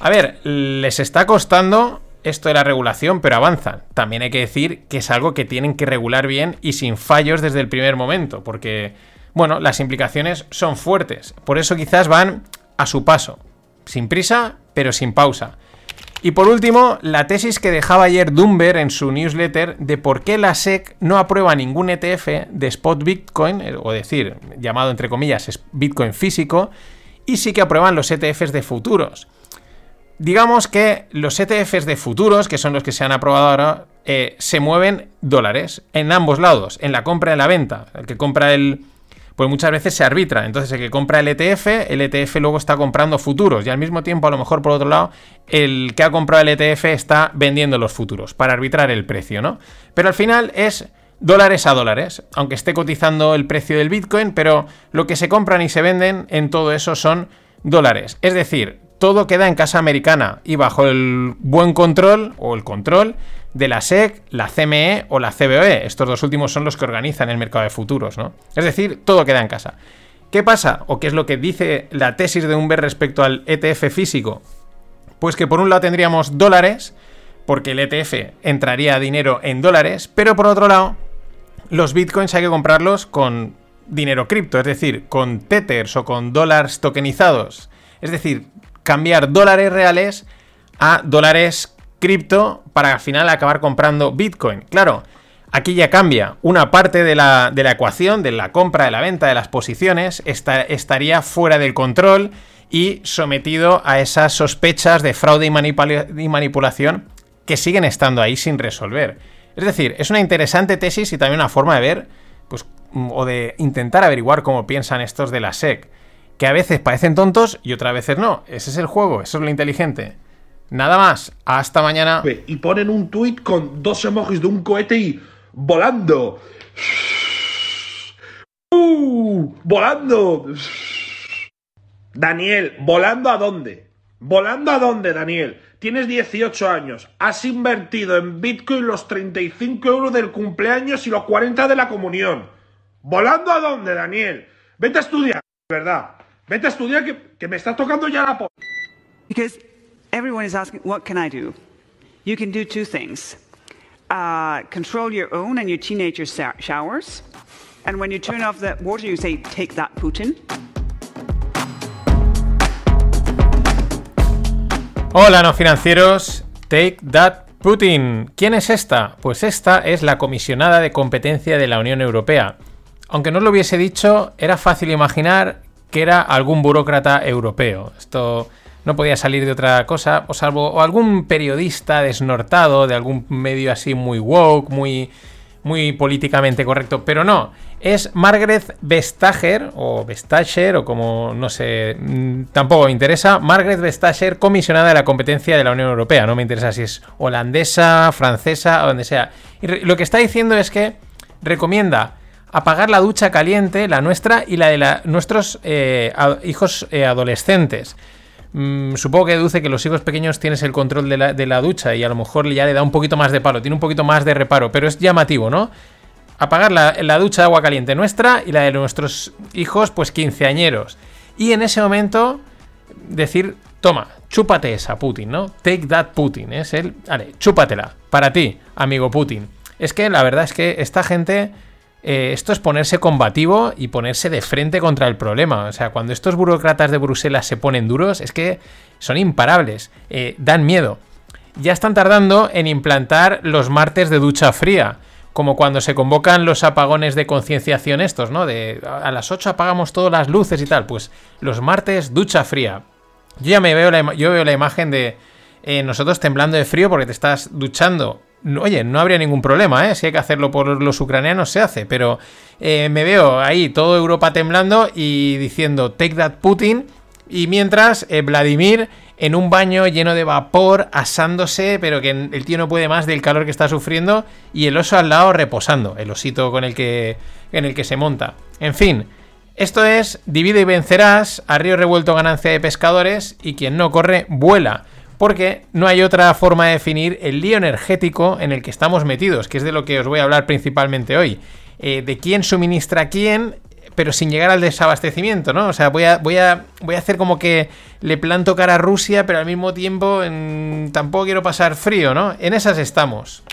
[0.01, 3.83] A ver, les está costando esto de la regulación, pero avanzan.
[3.93, 7.41] También hay que decir que es algo que tienen que regular bien y sin fallos
[7.41, 8.93] desde el primer momento, porque,
[9.33, 11.33] bueno, las implicaciones son fuertes.
[11.43, 12.43] Por eso quizás van
[12.77, 13.39] a su paso.
[13.85, 15.57] Sin prisa, pero sin pausa.
[16.21, 20.37] Y por último, la tesis que dejaba ayer Dumber en su newsletter de por qué
[20.37, 25.61] la SEC no aprueba ningún ETF de spot Bitcoin, eh, o decir, llamado entre comillas
[25.73, 26.71] Bitcoin físico,
[27.25, 29.27] y sí que aprueban los ETFs de futuros.
[30.23, 34.37] Digamos que los ETFs de futuros, que son los que se han aprobado ahora, eh,
[34.39, 37.87] se mueven dólares en ambos lados, en la compra y en la venta.
[37.93, 38.85] El que compra el,
[39.35, 40.45] pues muchas veces se arbitra.
[40.45, 44.01] Entonces el que compra el ETF, el ETF luego está comprando futuros y al mismo
[44.01, 45.11] tiempo a lo mejor por otro lado
[45.45, 49.59] el que ha comprado el ETF está vendiendo los futuros para arbitrar el precio, ¿no?
[49.93, 50.87] Pero al final es
[51.19, 55.61] dólares a dólares, aunque esté cotizando el precio del Bitcoin, pero lo que se compran
[55.61, 57.27] y se venden en todo eso son
[57.63, 58.17] dólares.
[58.21, 63.15] Es decir, todo queda en casa americana y bajo el buen control o el control
[63.53, 65.85] de la SEC, la CME o la CBOE.
[65.85, 68.31] Estos dos últimos son los que organizan el mercado de futuros, ¿no?
[68.55, 69.73] Es decir, todo queda en casa.
[70.31, 70.85] ¿Qué pasa?
[70.87, 74.41] ¿O qué es lo que dice la tesis de Humber respecto al ETF físico?
[75.19, 76.95] Pues que por un lado tendríamos dólares,
[77.45, 80.95] porque el ETF entraría dinero en dólares, pero por otro lado,
[81.69, 86.79] los bitcoins hay que comprarlos con dinero cripto, es decir, con tethers o con dólares
[86.79, 87.69] tokenizados.
[87.99, 88.47] Es decir,
[88.83, 90.25] cambiar dólares reales
[90.79, 94.65] a dólares cripto para al final acabar comprando Bitcoin.
[94.69, 95.03] Claro,
[95.51, 96.35] aquí ya cambia.
[96.41, 99.47] Una parte de la, de la ecuación, de la compra, de la venta, de las
[99.47, 102.31] posiciones, estaría fuera del control
[102.69, 105.51] y sometido a esas sospechas de fraude y,
[106.27, 107.05] manipulación
[107.45, 109.19] que siguen estando ahí sin resolver.
[109.55, 112.07] Es decir, es una interesante tesis y también una forma de ver,
[112.47, 115.87] pues, o de intentar averiguar cómo piensan estos de la SEC.
[116.43, 118.43] Que a veces parecen tontos y otras veces no.
[118.47, 120.17] Ese es el juego, eso es lo inteligente.
[120.71, 122.21] Nada más, hasta mañana.
[122.47, 125.23] Y ponen un tuit con dos emojis de un cohete y
[125.53, 126.41] volando.
[128.71, 129.55] ¡Uh!
[129.63, 130.47] ¡Volando!
[132.13, 133.87] Daniel, ¿volando a dónde?
[134.19, 135.61] ¿Volando a dónde, Daniel?
[135.79, 141.69] Tienes 18 años, has invertido en Bitcoin los 35 euros del cumpleaños y los 40
[141.69, 142.49] de la comunión.
[143.01, 144.45] ¿Volando a dónde, Daniel?
[144.77, 145.39] Vete a estudiar,
[145.69, 146.15] ¿verdad?
[146.45, 148.49] Vete a estudiar que, que me estás tocando ya la po...
[149.29, 149.57] Because
[150.11, 151.53] everyone is asking, what can I do?
[152.25, 153.37] You can do two things.
[154.09, 156.25] Uh, control your own and your teenager
[156.59, 157.23] showers.
[157.85, 160.35] And when you turn off the water, you say, take that, Putin.
[165.13, 166.43] Hola, no financieros.
[166.67, 168.31] Take that, Putin.
[168.35, 169.15] ¿Quién es esta?
[169.21, 172.57] Pues esta es la comisionada de competencia de la Unión Europea.
[173.07, 175.61] Aunque no lo hubiese dicho, era fácil imaginar
[175.93, 177.93] que era algún burócrata europeo.
[177.99, 178.49] Esto
[178.83, 183.71] no podía salir de otra cosa, o salvo o algún periodista desnortado de algún medio
[183.71, 185.11] así muy woke, muy,
[185.61, 187.51] muy políticamente correcto, pero no.
[187.79, 193.37] Es Margaret Vestager, o Vestager, o como no sé, mm, tampoco me interesa.
[193.37, 196.25] Margaret Vestager, comisionada de la competencia de la Unión Europea.
[196.25, 199.29] No me interesa si es holandesa, francesa o donde sea.
[199.61, 200.95] Y lo que está diciendo es que
[201.43, 202.15] recomienda
[202.53, 207.97] apagar la ducha caliente, la nuestra y la de nuestros eh, hijos eh, adolescentes.
[208.53, 212.03] Mm, supongo que deduce que los hijos pequeños tienes el control de la, ducha y
[212.03, 214.23] a lo mejor ya le da un poquito más de palo, tiene un poquito más
[214.23, 215.71] de reparo, pero es llamativo, ¿no?
[216.37, 220.97] Apagar la, ducha de agua caliente nuestra y la de nuestros hijos, pues quinceañeros.
[221.37, 222.39] Y en ese momento
[223.09, 225.49] decir, toma, chúpate esa Putin, ¿no?
[225.49, 226.93] Take that Putin, es el...
[227.07, 229.47] Vale, chúpatela, para ti, amigo Putin.
[229.79, 231.51] Es que la verdad es que esta gente
[232.03, 235.65] eh, esto es ponerse combativo y ponerse de frente contra el problema.
[235.65, 238.59] O sea, cuando estos burócratas de Bruselas se ponen duros, es que
[238.99, 240.99] son imparables, eh, dan miedo.
[241.55, 244.97] Ya están tardando en implantar los martes de ducha fría,
[245.31, 248.45] como cuando se convocan los apagones de concienciación estos, ¿no?
[248.45, 250.85] De a las 8 apagamos todas las luces y tal.
[250.85, 252.83] Pues los martes ducha fría.
[253.39, 255.17] Yo ya me veo la, yo veo la imagen de
[255.63, 258.21] eh, nosotros temblando de frío porque te estás duchando
[258.59, 259.95] oye, no habría ningún problema, ¿eh?
[259.95, 261.85] Si hay que hacerlo por los ucranianos, se hace.
[261.85, 262.19] Pero
[262.59, 266.85] eh, me veo ahí toda Europa temblando y diciendo, take that Putin.
[267.29, 272.57] Y mientras, eh, Vladimir en un baño lleno de vapor, asándose, pero que el tío
[272.57, 274.25] no puede más del calor que está sufriendo.
[274.53, 277.17] Y el oso al lado reposando, el osito con el que,
[277.51, 278.35] en el que se monta.
[278.59, 279.05] En fin.
[279.55, 284.25] Esto es divide y vencerás, a río revuelto ganancia de pescadores y quien no corre
[284.27, 284.85] vuela
[285.23, 289.47] porque no hay otra forma de definir el lío energético en el que estamos metidos,
[289.47, 291.39] que es de lo que os voy a hablar principalmente hoy.
[291.79, 293.55] Eh, de quién suministra a quién,
[293.95, 295.69] pero sin llegar al desabastecimiento, ¿no?
[295.69, 297.69] O sea, voy a, voy a, voy a hacer como que
[298.01, 300.19] le planto cara a Rusia, pero al mismo tiempo
[300.91, 302.35] tampoco quiero pasar frío, ¿no?
[302.41, 303.43] En esas estamos.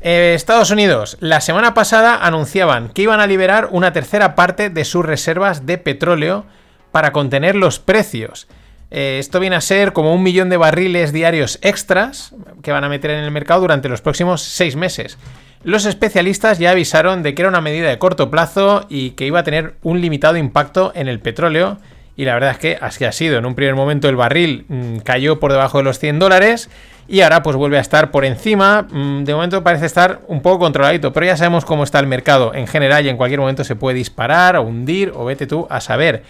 [0.00, 4.86] Eh, Estados Unidos, la semana pasada anunciaban que iban a liberar una tercera parte de
[4.86, 6.46] sus reservas de petróleo
[6.92, 8.48] para contener los precios.
[8.90, 12.88] Eh, esto viene a ser como un millón de barriles diarios extras que van a
[12.88, 15.18] meter en el mercado durante los próximos seis meses.
[15.64, 19.40] Los especialistas ya avisaron de que era una medida de corto plazo y que iba
[19.40, 21.78] a tener un limitado impacto en el petróleo.
[22.16, 23.38] Y la verdad es que así ha sido.
[23.38, 26.68] En un primer momento el barril mm, cayó por debajo de los 100 dólares
[27.06, 28.86] y ahora pues vuelve a estar por encima.
[28.90, 32.54] Mm, de momento parece estar un poco controladito, pero ya sabemos cómo está el mercado
[32.54, 35.80] en general y en cualquier momento se puede disparar o hundir o vete tú a
[35.80, 36.22] saber.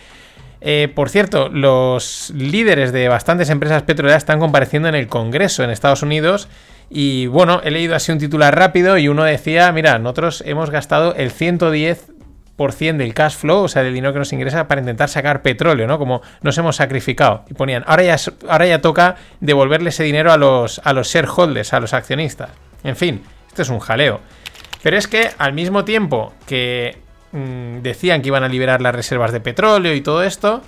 [0.60, 5.70] Eh, por cierto, los líderes de bastantes empresas petroleras están compareciendo en el Congreso en
[5.70, 6.48] Estados Unidos.
[6.90, 11.14] Y bueno, he leído así un titular rápido y uno decía, mira, nosotros hemos gastado
[11.14, 15.42] el 110% del cash flow, o sea, del dinero que nos ingresa para intentar sacar
[15.42, 15.98] petróleo, ¿no?
[15.98, 17.44] Como nos hemos sacrificado.
[17.48, 18.16] Y ponían, ahora ya,
[18.48, 22.50] ahora ya toca devolverle ese dinero a los, a los shareholders, a los accionistas.
[22.82, 24.20] En fin, esto es un jaleo.
[24.82, 26.96] Pero es que al mismo tiempo que
[27.32, 30.62] Mm, decían que iban a liberar las reservas de petróleo y todo esto,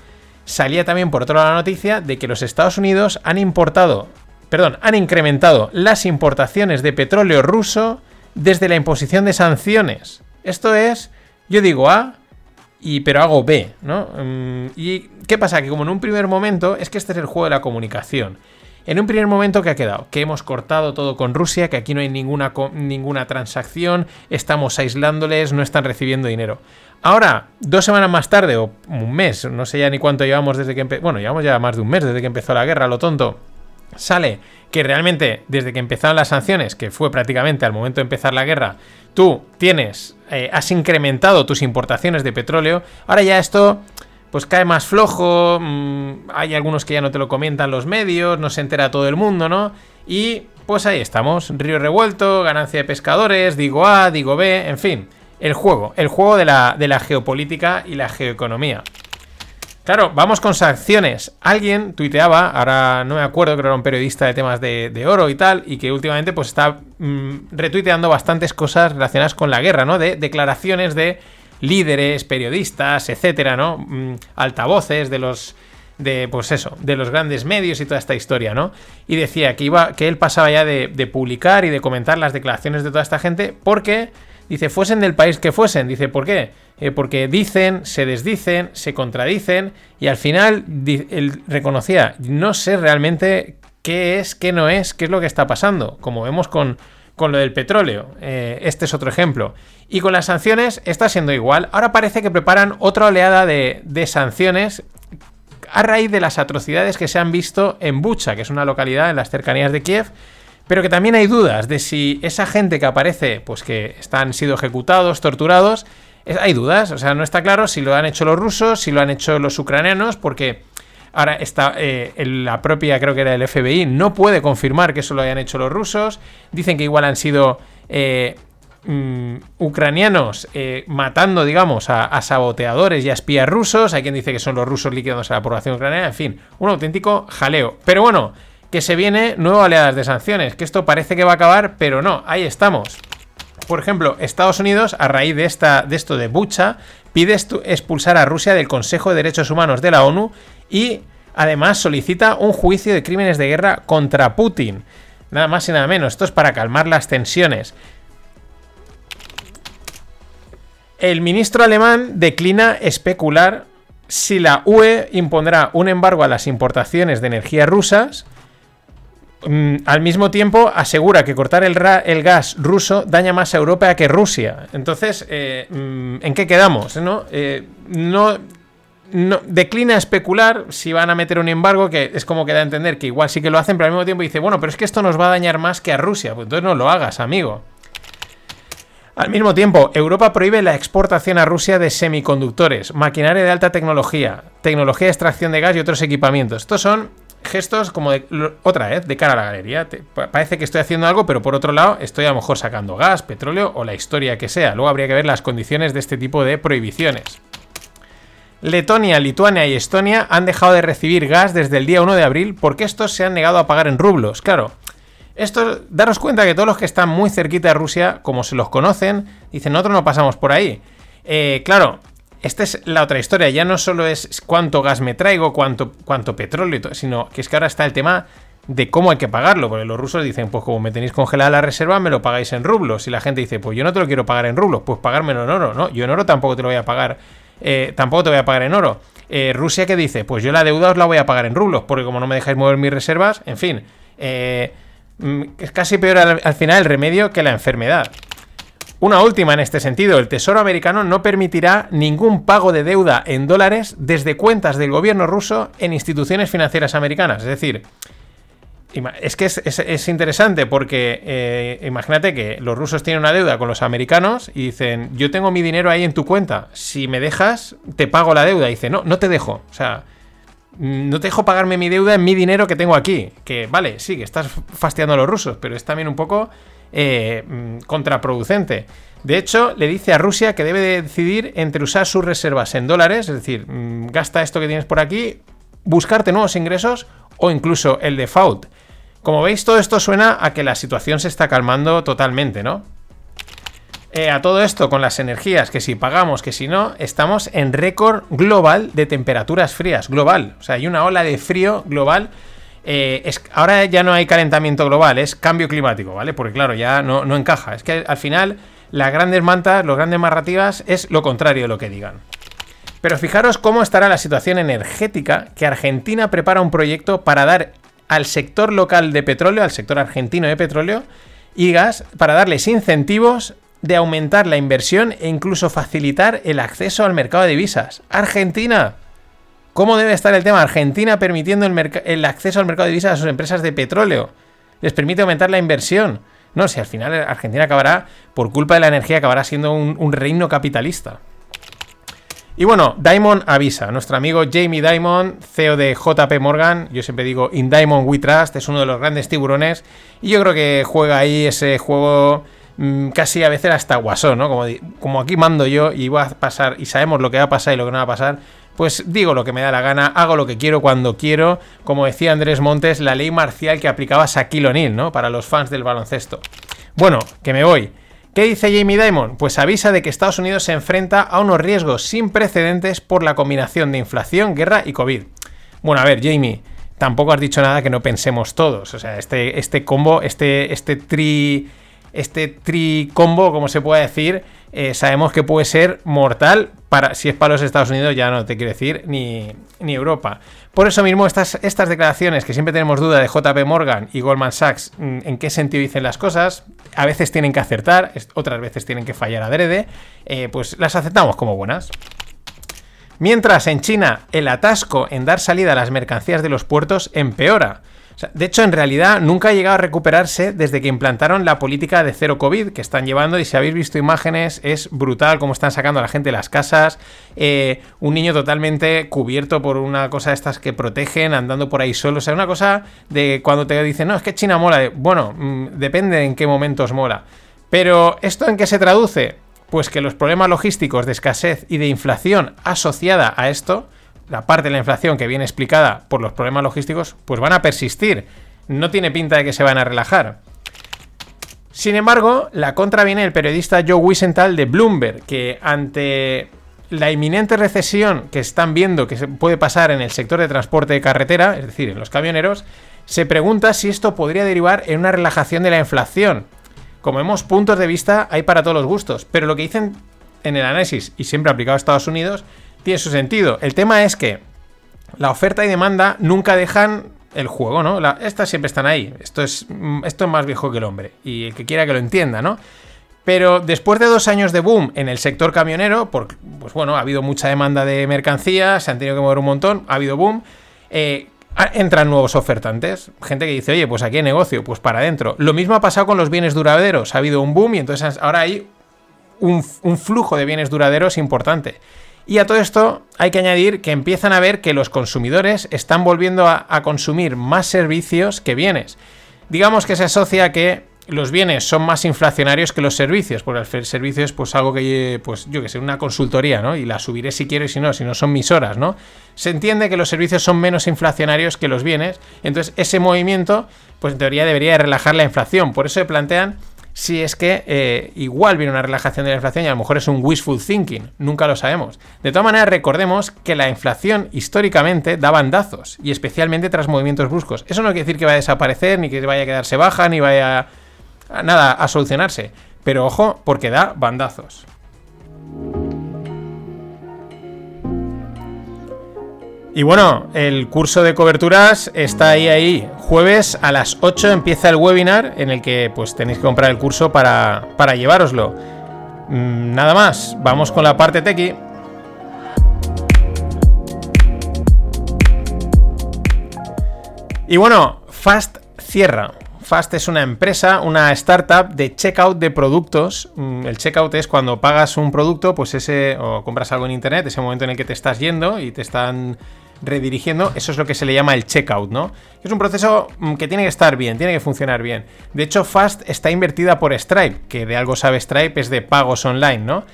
[0.45, 4.09] salía también por otro lado la noticia de que los Estados Unidos han importado,
[4.51, 8.03] perdón, han incrementado las importaciones de petróleo ruso
[8.35, 10.23] desde la imposición de sanciones.
[10.45, 11.11] Esto es,
[11.49, 12.17] yo digo A,
[12.79, 14.09] y, pero hago B, ¿no?
[14.17, 15.63] Mm, ¿Y qué pasa?
[15.63, 18.39] Que como en un primer momento, es que este es el juego de la comunicación.
[18.87, 20.07] En un primer momento, ¿qué ha quedado?
[20.11, 25.53] Que hemos cortado todo con Rusia, que aquí no hay ninguna, ninguna transacción, estamos aislándoles,
[25.53, 26.59] no están recibiendo dinero.
[27.03, 30.75] Ahora, dos semanas más tarde, o un mes, no sé ya ni cuánto llevamos desde
[30.75, 32.99] que empezó, bueno, llevamos ya más de un mes desde que empezó la guerra, lo
[32.99, 33.39] tonto,
[33.97, 34.39] sale
[34.71, 38.45] que realmente desde que empezaron las sanciones, que fue prácticamente al momento de empezar la
[38.45, 38.77] guerra,
[39.15, 43.81] tú tienes, eh, has incrementado tus importaciones de petróleo, ahora ya esto
[44.31, 48.39] pues cae más flojo, mm, hay algunos que ya no te lo comentan los medios,
[48.39, 49.73] no se entera todo el mundo, ¿no?
[50.07, 55.09] Y pues ahí estamos, río revuelto, ganancia de pescadores, digo A, digo B, en fin,
[55.41, 58.83] el juego, el juego de la, de la geopolítica y la geoeconomía.
[59.83, 61.33] Claro, vamos con sanciones.
[61.41, 65.29] Alguien tuiteaba, ahora no me acuerdo, creo que era un periodista de temas de, oro
[65.29, 69.85] y tal, y que últimamente pues está mm, retuiteando bastantes cosas relacionadas con la guerra,
[69.85, 69.99] ¿no?
[69.99, 71.19] De declaraciones de
[71.61, 73.79] líderes, periodistas, etcétera, ¿no?
[73.79, 75.55] Mm, altavoces de los
[75.99, 78.73] de pues eso, de los grandes medios y toda esta historia, ¿no?
[79.07, 82.83] Y decía que iba que él pasaba ya de, publicar y de comentar las declaraciones
[82.83, 84.11] de toda esta gente porque
[84.49, 85.87] Dice, fuesen del país que fuesen.
[85.87, 86.51] Dice, ¿por qué?
[86.81, 93.55] Eh, porque dicen, se desdicen, se contradicen y al final él reconocía, no sé realmente
[93.83, 96.79] qué es, qué no es, qué es lo que está pasando, como vemos con,
[97.21, 98.07] con lo del petróleo.
[98.23, 99.53] Eh, este es otro ejemplo.
[99.91, 101.69] Y con las sanciones está siendo igual.
[101.71, 104.83] Ahora parece que preparan otra oleada de, de sanciones
[105.71, 109.11] a raíz de las atrocidades que se han visto en Bucha, que es una localidad
[109.11, 110.07] en las cercanías de Kiev,
[110.67, 114.55] pero que también hay dudas de si esa gente que aparece, pues que están sido
[114.55, 115.85] ejecutados, torturados,
[116.41, 119.03] hay dudas, o sea, no está claro si lo han hecho los rusos, si lo
[119.03, 120.63] han hecho los ucranianos, porque
[121.13, 125.15] ahora está eh, la propia, creo que era el FBI, no puede confirmar que eso
[125.15, 126.21] lo hayan hecho los rusos,
[126.53, 127.59] dicen que igual han sido
[127.89, 128.37] eh,
[128.85, 134.33] mm, ucranianos eh, matando, digamos, a, a, saboteadores y a espías rusos, hay quien dice
[134.33, 137.79] que son los rusos liquidándose a la población ucraniana, en fin, un auténtico jaleo.
[137.85, 138.33] Pero bueno,
[138.71, 142.03] que se viene nuevas oleadas de sanciones, que esto parece que va a acabar, pero
[142.03, 142.99] no, ahí estamos.
[143.67, 146.79] Por ejemplo, Estados Unidos, a raíz de, esta, de esto de Bucha,
[147.13, 150.33] pide expulsar a Rusia del Consejo de Derechos Humanos de la ONU
[150.71, 151.01] y
[151.35, 154.85] además solicita un juicio de crímenes de guerra contra Putin.
[155.31, 157.75] Nada más y nada menos, esto es para calmar las tensiones.
[160.99, 163.65] El ministro alemán declina especular
[164.09, 168.27] si la UE impondrá un embargo a las importaciones de energía rusas
[169.47, 174.07] Mm, al mismo tiempo asegura que cortar el, gas ruso daña más a Europa que
[174.07, 174.67] Rusia.
[174.73, 176.97] Entonces, eh, mm, ¿en qué quedamos?
[176.97, 177.25] ¿no?
[177.31, 178.39] Eh, no,
[179.13, 182.63] no, declina especular si van a meter un embargo, que es como que da a
[182.63, 184.77] entender que igual sí que lo hacen, pero al mismo tiempo dice, bueno, pero es
[184.77, 186.35] que esto nos va a dañar más que a Rusia.
[186.35, 187.63] Pues entonces no lo hagas, amigo.
[189.17, 194.45] Al mismo tiempo, Europa prohíbe la exportación a Rusia de semiconductores, maquinaria de alta tecnología,
[194.63, 196.63] tecnología de extracción de gas y otros equipamientos.
[196.63, 197.11] Estos son
[197.45, 198.27] gestos como de
[198.63, 199.89] otra vez de cara a la galería.
[200.15, 203.23] parece que estoy haciendo algo, pero por otro lado estoy a lo mejor sacando gas,
[203.23, 204.75] petróleo o la historia que sea.
[204.75, 207.41] Luego habría que ver las condiciones de este tipo de prohibiciones.
[208.63, 212.55] Letonia, Lituania y Estonia han dejado de recibir gas desde el día 1 de abril
[212.55, 214.43] porque estos se han negado a pagar en rublos.
[214.43, 214.73] Claro,
[215.35, 218.69] esto, daros cuenta que todos los que están muy cerquita de Rusia, como se los
[218.69, 220.83] conocen, dicen, nosotros no pasamos por ahí.
[221.25, 222.01] Eh, claro,
[222.43, 223.49] esta es la otra historia.
[223.49, 227.57] Ya no solo es cuánto gas me traigo, cuánto, cuánto petróleo, sino que es que
[227.57, 228.27] ahora está el tema
[228.67, 229.71] de cómo hay que pagarlo.
[229.71, 232.63] Porque los rusos dicen, pues como me tenéis congelada la reserva, me lo pagáis en
[232.63, 233.07] rublos.
[233.07, 235.45] Y la gente dice, pues yo no te lo quiero pagar en rublos, pues pagármelo
[235.45, 235.73] en oro.
[235.73, 237.17] No, yo en oro tampoco te lo voy a pagar.
[237.61, 239.01] Eh, tampoco te voy a pagar en oro.
[239.29, 241.85] Eh, Rusia que dice, pues yo la deuda os la voy a pagar en rublos,
[241.87, 243.83] porque como no me dejáis mover mis reservas, en fin.
[244.19, 244.73] Eh,
[245.19, 248.11] mm, es casi peor al final el remedio que la enfermedad.
[248.99, 253.47] Una última en este sentido, el Tesoro americano no permitirá ningún pago de deuda en
[253.47, 257.39] dólares desde cuentas del gobierno ruso en instituciones financieras americanas.
[257.39, 257.83] Es decir,
[259.21, 263.83] es que es, interesante porque eh, imagínate que los rusos tienen una deuda con los
[263.83, 268.09] americanos y dicen, yo tengo mi dinero ahí en tu cuenta, si me dejas, te
[268.09, 268.67] pago la deuda.
[268.67, 269.63] Dice, no, no te dejo.
[269.71, 270.05] O sea,
[270.79, 273.31] no te dejo pagarme mi deuda en mi dinero que tengo aquí.
[273.45, 276.51] Que vale, sí, que estás fastidiando a los rusos, pero es también un poco
[276.93, 278.87] eh, mm, contraproducente.
[279.23, 283.29] De hecho, le dice a Rusia que debe decidir entre usar sus reservas en dólares,
[283.29, 285.41] es decir, mm, gasta esto que tienes por aquí,
[285.85, 287.07] buscarte nuevos ingresos
[287.41, 288.67] o incluso el default.
[289.23, 292.85] Como veis, todo esto suena a que la situación se está calmando totalmente, ¿no?
[294.13, 297.73] Eh, a todo esto, con las energías, que si pagamos, que si no, estamos en
[297.73, 300.57] récord global de temperaturas frías, global.
[300.59, 302.31] O sea, hay una ola de frío global
[302.85, 306.33] eh, es, ahora ya no hay calentamiento global, es cambio climático, ¿vale?
[306.33, 307.75] Porque claro, ya no, no encaja.
[307.75, 308.57] Es que al final
[308.91, 312.21] las grandes mantas, las grandes narrativas es lo contrario de lo que digan.
[313.01, 317.73] Pero fijaros cómo estará la situación energética que Argentina prepara un proyecto para dar
[318.09, 321.05] al sector local de petróleo, al sector argentino de petróleo
[321.55, 327.15] y gas, para darles incentivos de aumentar la inversión e incluso facilitar el acceso al
[327.15, 328.03] mercado de divisas.
[328.11, 328.97] Argentina,
[329.73, 330.61] ¿Cómo debe estar el tema?
[330.61, 334.31] Argentina permitiendo el, acceso al mercado de divisas a sus empresas de petróleo.
[334.81, 336.21] Les permite aumentar la inversión.
[336.55, 340.49] No, si al final Argentina acabará, por culpa de la energía, acabará siendo un, reino
[340.49, 341.21] capitalista.
[342.61, 347.49] Y bueno, Diamond avisa, nuestro amigo Jamie Diamond, CEO de JP Morgan, yo siempre digo
[347.55, 349.83] In Diamond We Trust, es uno de los grandes tiburones
[350.21, 352.45] y yo creo que juega ahí ese juego
[352.77, 354.51] mm, casi a veces hasta guasón, ¿no?
[354.51, 354.65] Como,
[355.01, 357.73] como aquí mando yo y va a pasar y sabemos lo que va a pasar
[357.73, 358.41] y lo que no va a pasar,
[358.77, 362.05] pues digo lo que me da la gana, hago lo que quiero cuando quiero, como
[362.05, 365.13] decía Andrés Montes, la ley marcial que aplicaba Shaquille O'Neal, ¿no?
[365.13, 366.41] Para los fans del baloncesto.
[366.95, 367.91] Bueno, que me voy.
[368.35, 369.37] ¿Qué dice Jamie Dimon?
[369.37, 373.35] Pues avisa de que Estados Unidos se enfrenta a unos riesgos sin precedentes por la
[373.35, 375.25] combinación de inflación, guerra y COVID.
[375.83, 376.63] Bueno, a ver, Jamie,
[376.97, 378.95] tampoco has dicho nada que no pensemos todos.
[378.95, 381.71] O sea, este, este combo, este, este tri.
[382.13, 384.43] Este tri combo, como se puede decir,
[384.73, 388.45] eh, sabemos que puede ser mortal para, si es para los Estados Unidos, ya no
[388.45, 390.41] te quiero decir, ni, ni Europa.
[390.75, 394.53] Por eso mismo, estas, estas declaraciones, que siempre tenemos duda de JP Morgan y Goldman
[394.53, 398.87] Sachs, mm, en qué sentido dicen las cosas, a veces tienen que acertar, otras veces
[398.87, 399.87] tienen que fallar adrede,
[400.27, 401.91] eh, pues las aceptamos como buenas.
[403.19, 407.83] Mientras en China el atasco en dar salida a las mercancías de los puertos empeora
[408.35, 412.13] de hecho, en realidad nunca ha llegado a recuperarse desde que implantaron la política de
[412.13, 413.39] cero COVID que están llevando.
[413.39, 416.49] Y si habéis visto imágenes, es brutal cómo están sacando a la gente de las
[416.49, 416.99] casas.
[417.37, 421.95] Eh, un niño totalmente cubierto por una cosa de estas que protegen, andando por ahí
[421.95, 422.19] solo.
[422.19, 424.91] O sea, una cosa de cuando te dicen, no, es que China mola.
[424.95, 427.25] Bueno, mm, depende en qué momentos mola.
[427.71, 429.37] Pero, ¿esto en qué se traduce?
[429.71, 433.89] Pues que los problemas logísticos de escasez y de inflación asociada a esto
[434.31, 437.63] la parte de la inflación que viene explicada por los problemas logísticos, pues van a
[437.63, 438.27] persistir.
[438.69, 440.39] No tiene pinta de que se van a relajar.
[441.73, 446.49] Sin embargo, la contra viene el periodista Joe Wiesenthal de Bloomberg, que ante
[446.91, 451.01] la inminente recesión que están viendo que puede pasar en el sector de transporte de
[451.01, 452.65] carretera, es decir, en los camioneros,
[453.07, 456.47] se pregunta si esto podría derivar en una relajación de la inflación.
[457.01, 459.95] Como vemos, puntos de vista hay para todos los gustos, pero lo que dicen
[460.43, 462.45] en el análisis, y siempre aplicado a Estados Unidos,
[462.83, 463.59] tiene su sentido.
[463.61, 464.41] El tema es que
[465.19, 467.05] la oferta y demanda nunca dejan
[467.35, 468.01] el juego, ¿no?
[468.21, 469.15] estas siempre están ahí.
[469.21, 471.13] Esto es, mm, esto es más viejo que el hombre.
[471.25, 472.59] Y el que quiera que lo entienda, ¿no?
[473.25, 477.01] Pero después de dos años de boom en el sector camionero, porque, pues bueno, ha
[477.01, 480.43] habido mucha demanda de mercancías, se han tenido que mover un montón, ha habido boom,
[480.89, 481.29] eh,
[481.75, 483.11] entran nuevos ofertantes.
[483.23, 485.37] Gente que dice, oye, pues aquí hay negocio, pues para adentro.
[485.39, 487.15] Lo mismo ha pasado con los bienes duraderos.
[487.15, 488.67] Ha habido un boom y entonces ahora hay
[489.41, 491.77] un flujo de bienes duraderos importante.
[492.31, 496.05] Y a todo esto hay que añadir que empiezan a ver que los consumidores están
[496.05, 498.99] volviendo a, consumir más servicios que bienes.
[499.49, 503.79] Digamos que se asocia a que los bienes son más inflacionarios que los servicios, porque
[503.79, 506.77] el servicio es pues algo que, pues yo que sé, una consultoría, ¿no?
[506.77, 508.95] Y la subiré si quiero y si no, si no son mis horas, ¿no?
[509.35, 513.67] Se entiende que los servicios son menos inflacionarios que los bienes, entonces ese movimiento,
[513.99, 516.59] pues en teoría debería relajar la inflación, por eso se plantean
[516.93, 519.97] si es que eh, igual viene una relajación de la inflación y a lo mejor
[519.97, 521.99] es un wishful thinking, nunca lo sabemos.
[522.23, 527.65] De todas maneras, recordemos que la inflación históricamente da bandazos, y especialmente tras movimientos bruscos.
[527.69, 530.21] Eso no quiere decir que vaya a desaparecer, ni que vaya a quedarse baja, ni
[530.21, 530.69] vaya
[531.29, 532.51] a, nada a solucionarse.
[532.85, 534.67] Pero ojo, porque da bandazos.
[539.73, 542.91] Y bueno, el curso de coberturas está ahí, ahí.
[542.99, 546.79] Jueves a las 8 empieza el webinar en el que pues tenéis que comprar el
[546.79, 548.53] curso para, para llevároslo.
[549.29, 551.55] Mm, nada más, vamos con la parte tequi.
[557.47, 559.33] Y bueno, Fast cierra.
[559.71, 563.31] Fast es una empresa, una startup de checkout de productos.
[563.37, 567.25] Mm, el checkout es cuando pagas un producto, pues ese, o compras algo en internet,
[567.29, 569.39] ese momento en el que te estás yendo y te están
[569.81, 572.11] redirigiendo, eso es lo que se le llama el checkout, ¿no?
[572.43, 575.05] Es un proceso mm, que tiene que estar bien, tiene que funcionar bien.
[575.35, 579.25] De hecho, Fast está invertida por Stripe, que de algo sabe Stripe, es de pagos
[579.25, 579.85] online, ¿no?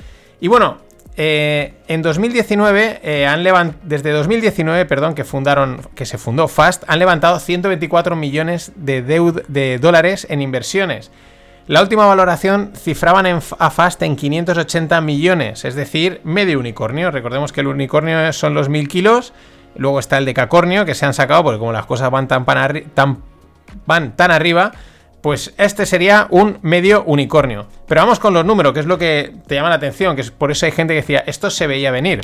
[0.40, 0.78] Y bueno,
[1.16, 6.98] eh, en 2019, eh, han desde 2019, perdón, que fundaron, que se fundó Fast, han
[6.98, 11.10] levantado 124 millones de, de dólares en inversiones.
[11.66, 17.10] La última valoración cifraban a Fast en 580 millones, es decir, medio unicornio.
[17.10, 19.32] Recordemos que el unicornio son los 1000 kilos
[19.78, 22.44] Luego está el de Cacornio, que se han sacado, porque como las cosas van tan,
[22.94, 23.18] tan,
[23.86, 24.72] van tan arriba,
[25.26, 27.66] pues este sería un medio unicornio.
[27.88, 30.30] Pero vamos con los números, que es lo que te llama la atención, que es
[30.30, 32.20] por eso hay gente que decía, esto se veía venir.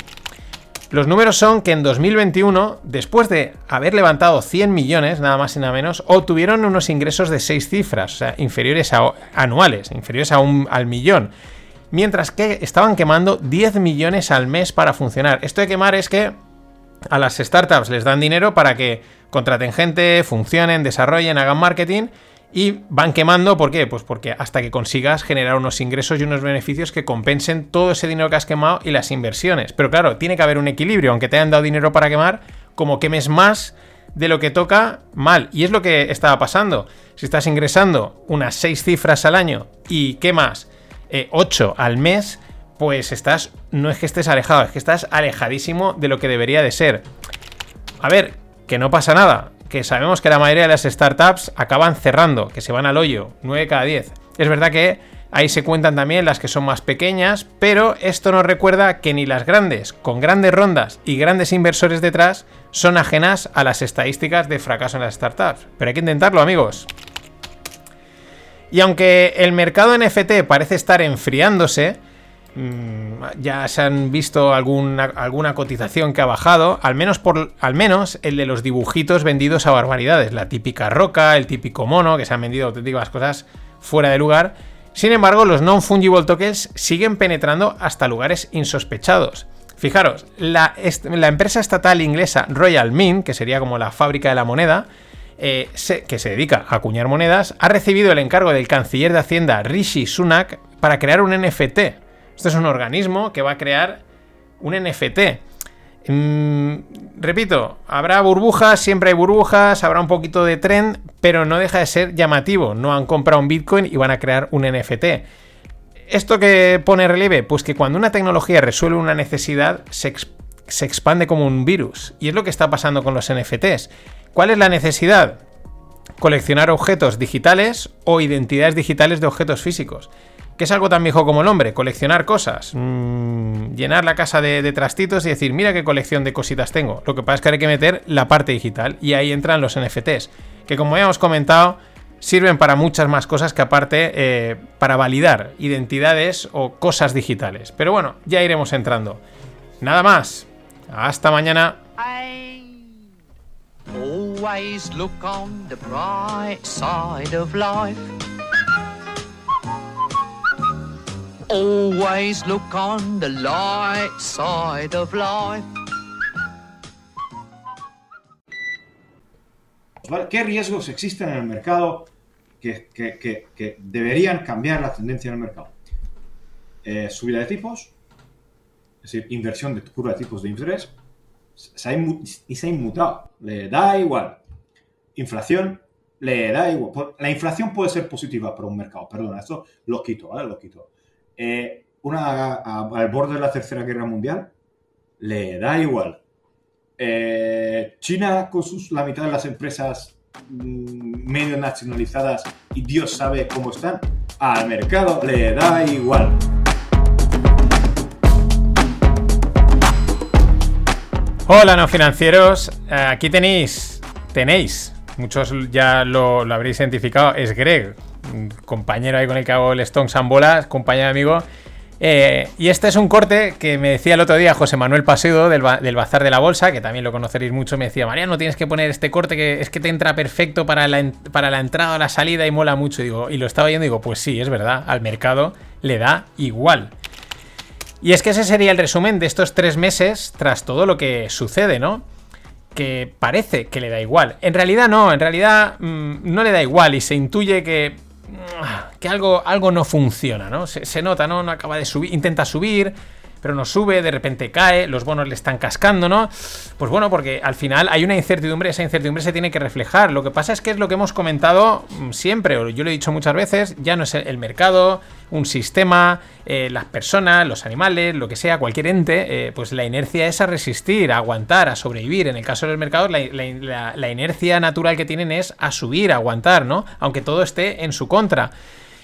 [0.91, 5.59] Los números son que en 2021, después de haber levantado 100 millones, nada más y
[5.59, 10.39] nada menos, obtuvieron unos ingresos de 6 cifras, o sea, inferiores a anuales, inferiores a
[10.39, 11.33] un, al millón.
[11.91, 15.41] Mientras que estaban quemando 10 millones al mes para funcionar.
[15.43, 16.31] Esto de quemar es que
[17.11, 22.07] a las startups les dan dinero para que contraten gente, funcionen, desarrollen, hagan marketing
[22.53, 23.87] y van quemando, ¿por qué?
[23.87, 28.07] Pues porque hasta que consigas generar unos ingresos y unos beneficios que compensen todo ese
[28.07, 29.73] dinero que has quemado y las inversiones.
[29.73, 32.41] Pero claro, tiene que haber un equilibrio, aunque te hayan dado dinero para quemar,
[32.75, 33.75] como quemes más
[34.15, 35.49] de lo que toca, mal.
[35.53, 36.87] Y es lo que estaba pasando.
[37.15, 40.69] Si estás ingresando unas 6 cifras al año y quemas
[41.31, 42.39] 8 eh, al mes,
[42.79, 46.63] pues estás, no es que estés alejado, es que estás alejadísimo de lo que debería
[46.63, 47.03] de ser.
[48.01, 48.35] A ver,
[48.67, 52.61] que no pasa nada que sabemos que la mayoría de las startups acaban cerrando, que
[52.61, 54.13] se van al hoyo, 9 cada 10.
[54.37, 55.01] Es verdad que
[55.31, 59.25] ahí se cuentan también las que son más pequeñas, pero esto nos recuerda que ni
[59.25, 64.59] las grandes, con grandes rondas y grandes inversores detrás, son ajenas a las estadísticas de
[64.59, 65.67] fracaso en las startups.
[65.79, 66.87] Pero hay que intentarlo, amigos.
[68.71, 71.97] Y aunque el mercado NFT parece estar enfriándose,
[73.41, 78.19] ya se han visto alguna, alguna cotización que ha bajado, al menos, por, al menos
[78.23, 82.35] el de los dibujitos vendidos a barbaridades, la típica roca, el típico mono, que se
[82.35, 83.47] han vendido auténticas cosas
[83.81, 84.55] fuera de lugar.
[84.93, 89.47] Sin embargo, los non-fungible tokens siguen penetrando hasta lugares insospechados.
[89.77, 90.75] Fijaros, la,
[91.11, 94.87] la, empresa estatal inglesa Royal Mint, que sería como la fábrica de la moneda,
[95.39, 95.71] eh,
[96.07, 100.07] que se dedica a acuñar monedas, ha recibido el encargo del canciller de Hacienda Rishi
[100.07, 102.02] Sunak para crear un NFT,
[102.43, 104.01] esto es un organismo que va a crear
[104.59, 105.39] un NFT.
[106.09, 106.75] Mm,
[107.21, 111.87] repito, habrá burbujas, siempre hay burbujas, habrá un poquito de trend, pero no deja de
[111.87, 112.75] ser llamativo.
[112.75, 115.05] No han comprado un Bitcoin y van a crear un NFT.
[116.09, 117.45] ¿Esto que pone relieve?
[117.45, 120.13] Pues que cuando una tecnología resuelve una necesidad, se,
[120.67, 122.15] se expande como un virus.
[122.19, 123.89] Y es lo que está pasando con los NFTs.
[124.35, 125.39] ¿Cuál es la necesidad?
[126.19, 130.11] Coleccionar objetos digitales o identidades digitales de objetos físicos
[130.63, 135.27] es algo tan viejo como el hombre, coleccionar cosas, mm, llenar la casa de, trastitos
[135.27, 137.03] y decir, mira qué colección de cositas tengo.
[137.07, 139.77] Lo que pasa es que hay que meter la parte digital y ahí entran los
[139.77, 140.31] NFTs,
[140.67, 141.79] que como ya hemos comentado,
[142.21, 147.73] sirven para muchas más cosas que aparte eh, para validar identidades o cosas digitales.
[147.73, 149.21] Pero bueno, ya iremos entrando.
[149.81, 150.47] Nada más.
[150.93, 151.77] Hasta mañana.
[153.95, 155.77] Always look on the
[163.29, 165.65] light side of life.
[170.31, 172.07] ¿Qué riesgos existen en el mercado
[172.61, 175.69] que, deberían cambiar la tendencia en el mercado?
[176.85, 177.93] Eh, subida de tipos,
[179.03, 180.91] es decir, inversión de curva de tipos de interés,
[182.49, 184.39] y se ha inmutado, le da igual.
[185.17, 185.81] Inflación,
[186.21, 187.15] le da igual.
[187.19, 190.49] La inflación puede ser positiva para un mercado, perdona, esto lo quito, ¿vale?
[190.49, 190.92] Lo quito.
[191.45, 194.49] Eh, una, al borde de la Tercera Guerra Mundial,
[195.19, 196.21] le da igual.
[196.97, 200.17] Eh, China, con sus, la mitad de las empresas
[200.51, 202.45] mm, medio nacionalizadas
[202.77, 203.99] y Dios sabe cómo están,
[204.39, 206.31] al mercado le da igual.
[211.49, 212.71] Hola, no financieros.
[212.89, 214.01] Aquí tenéis,
[214.33, 217.97] tenéis, muchos ya lo, lo habréis identificado, es Greg,
[218.65, 221.39] compañero ahí con el que hago el Stone Sambola, compañero amigo.
[222.05, 225.49] Eh, y este es un corte que me decía el otro día José Manuel Paseo
[225.49, 227.79] del, Bazar de la Bolsa, que también lo conoceréis mucho.
[227.79, 230.89] Me decía, Mariano, tienes que poner este corte que es que te entra perfecto para
[230.89, 233.31] la, para la entrada o la salida y mola mucho.
[233.31, 236.91] Y lo estaba oyendo y digo, pues sí, es verdad, al mercado le da igual.
[238.03, 241.31] Y es que ese sería el resumen de estos tres meses tras todo lo que
[241.31, 242.03] sucede, ¿no?
[242.75, 244.39] Que parece que le da igual.
[244.41, 247.95] En realidad no, en realidad mm, no le da igual y se intuye que
[248.99, 250.67] que algo, algo no funciona, ¿no?
[250.67, 251.43] Se, nota, ¿no?
[251.43, 252.93] No acaba de subir, intenta subir,
[253.43, 256.31] pero no sube, de repente cae, los bonos le están cascando, ¿no?
[256.79, 260.13] Pues bueno, porque al final hay una incertidumbre, esa incertidumbre se tiene que reflejar.
[260.13, 262.91] Lo que pasa es que es lo que hemos comentado mm, siempre, o yo lo
[262.91, 265.01] he dicho muchas veces, ya no es el mercado,
[265.33, 269.85] un sistema, eh, las personas, los animales, lo que sea, cualquier ente, eh, pues la
[269.85, 272.29] inercia es a resistir, a aguantar, a sobrevivir.
[272.29, 276.17] En el caso del mercado, la, la inercia natural que tienen es a subir, a
[276.17, 276.85] aguantar, ¿no?
[277.01, 278.53] Aunque todo esté en su contra.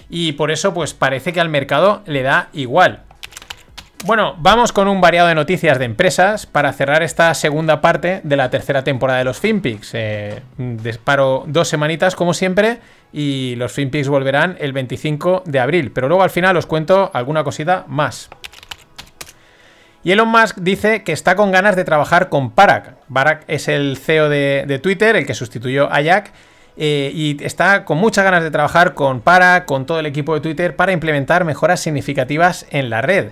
[0.09, 3.03] Y por eso, pues parece que al mercado le da igual.
[4.05, 8.37] Bueno, vamos con un variado de noticias de empresas para cerrar esta segunda parte de
[8.37, 9.91] la tercera temporada de los FinPix.
[9.93, 12.79] Eh, disparo dos semanitas como siempre
[13.11, 15.91] y los FinPix volverán el 25 de abril.
[15.91, 18.29] Pero luego al final os cuento alguna cosita más.
[20.01, 22.95] Y Elon Musk dice que está con ganas de trabajar con Parag.
[23.11, 26.31] Parag es el CEO de, Twitter, el que sustituyó a Jack.
[26.77, 30.39] Eh, y está con muchas ganas de trabajar con Parag, con todo el equipo de
[30.39, 33.31] Twitter, para implementar mejoras significativas en la red.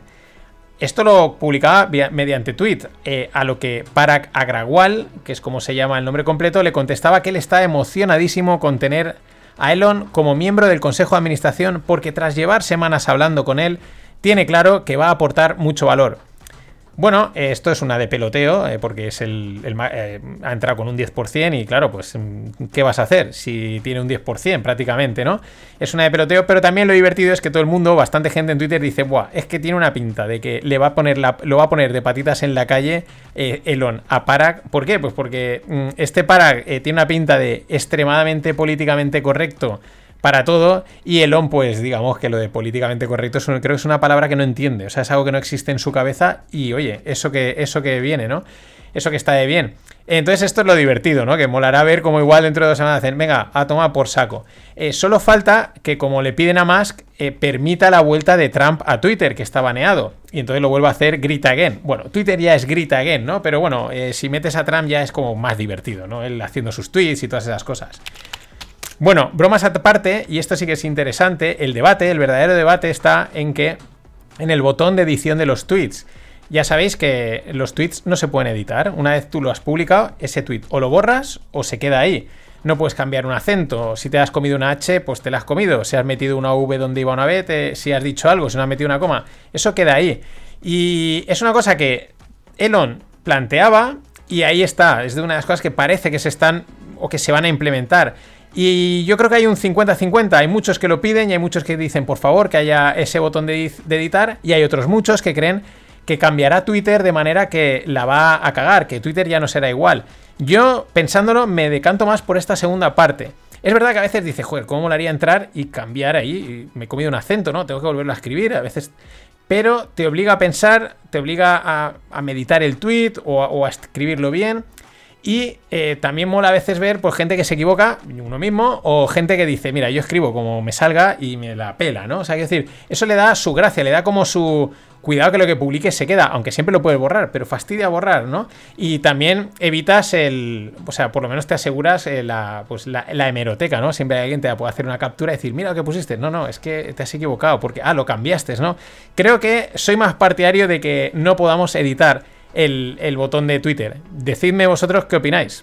[0.80, 5.74] Esto lo publicaba mediante tweet, eh, a lo que Parag Agrawal, que es como se
[5.74, 9.16] llama el nombre completo, le contestaba que él está emocionadísimo con tener
[9.58, 13.80] a Elon como miembro del Consejo de Administración porque tras llevar semanas hablando con él,
[14.22, 16.20] tiene claro que va a aportar mucho valor.
[17.00, 20.98] Bueno, esto es una de peloteo, eh, porque es el, eh, ha entrado con un
[20.98, 25.40] 10% y claro, pues mm, ¿qué vas a hacer si tiene un 10% prácticamente, ¿no?
[25.80, 28.52] Es una de peloteo, pero también lo divertido es que todo el mundo, bastante gente
[28.52, 31.20] en Twitter dice, Buah, es que tiene una pinta de que le va a poner
[31.20, 33.04] la, lo va a poner de patitas en la calle
[33.36, 34.64] eh, Elon a Parag.
[34.72, 34.98] ¿Por qué?
[34.98, 39.82] Pues porque mm, este Parag tiene una pinta de extremadamente políticamente correcto
[40.22, 40.86] para todo.
[41.04, 44.30] Y Elon, pues digamos que lo de políticamente correcto es creo que es una palabra
[44.30, 44.86] que no entiende.
[44.86, 46.42] O sea, es algo que no existe en su cabeza.
[46.52, 48.44] Y oye, eso que, eso que viene, ¿no?
[48.94, 49.76] Eso que está de bien.
[50.08, 51.36] Entonces esto es lo divertido, ¿no?
[51.36, 54.46] Que molará ver cómo igual dentro de dos semanas hacen, venga, a tomar por saco.
[54.78, 58.82] Eh, solo falta que como le piden a Musk, eh, permita la vuelta de Trump
[58.86, 60.14] a Twitter, que está baneado.
[60.32, 61.82] Y entonces lo vuelva a hacer Grit Again.
[61.84, 63.42] Bueno, Twitter ya es Grit Again, ¿no?
[63.42, 66.24] Pero bueno, eh, si metes a Trump ya es como más divertido, ¿no?
[66.24, 68.02] Él haciendo sus tweets y todas esas cosas.
[69.00, 73.30] Bueno, bromas aparte, y esto sí que es interesante, el debate, el verdadero debate está
[73.36, 73.78] en que
[74.40, 76.08] en el botón de edición de los tweets.
[76.50, 78.94] Ya sabéis que los tweets no se pueden editar.
[78.96, 82.28] Una vez tú lo has publicado, ese tweet o lo borras o se queda ahí.
[82.64, 83.96] No puedes cambiar un acento.
[83.96, 85.84] Si te has comido una H, pues te la has comido.
[85.84, 88.64] Si has metido una V donde iba una B, si has dicho algo, si no
[88.64, 90.22] has metido una coma, eso queda ahí.
[90.64, 92.14] Y es una cosa que
[92.58, 95.04] Elon planteaba y ahí está.
[95.04, 96.66] Es de una de las cosas que parece que se están
[96.98, 98.16] o que se van a implementar.
[98.54, 100.34] Y yo creo que hay un 50-50.
[100.34, 103.20] Hay muchos que lo piden y hay muchos que dicen, por favor, que haya ese
[103.20, 104.40] botón de, editar.
[104.44, 105.64] Y hay otros muchos que creen
[106.06, 109.70] que cambiará Twitter de manera que la va a cagar, que Twitter ya no será
[109.70, 110.06] igual.
[110.40, 113.32] Yo, pensándolo, me decanto más por esta segunda parte.
[113.62, 116.70] Es verdad que a veces dice, joder, ¿cómo haría entrar y cambiar ahí?
[116.74, 117.66] me he comido un acento, ¿no?
[117.66, 118.92] Tengo que volverlo a escribir, a veces...
[119.48, 121.62] Pero te obliga a pensar, te obliga
[122.12, 124.66] a, meditar el tweet o a escribirlo bien.
[125.28, 129.08] Y eh, también mola a veces ver pues, gente que se equivoca, uno mismo, o
[129.08, 132.20] gente que dice, mira, yo escribo como me salga y me la pela, ¿no?
[132.20, 134.72] O sea, hay decir, eso le da su gracia, le da como su
[135.02, 138.24] cuidado que lo que publique se queda, aunque siempre lo puedes borrar, pero fastidia borrar,
[138.24, 138.48] ¿no?
[138.78, 143.04] Y también evitas el, o sea, por lo menos te aseguras eh, la, pues, la,
[143.10, 143.92] hemeroteca, ¿no?
[143.92, 146.48] Siempre alguien te puede hacer una captura y decir, mira lo que pusiste, no, no,
[146.48, 148.78] es que te has equivocado, porque, ah, lo cambiaste, ¿no?
[149.14, 153.98] Creo que soy más partidario de que no podamos editar el, botón de Twitter.
[154.12, 155.62] Decidme vosotros qué opináis.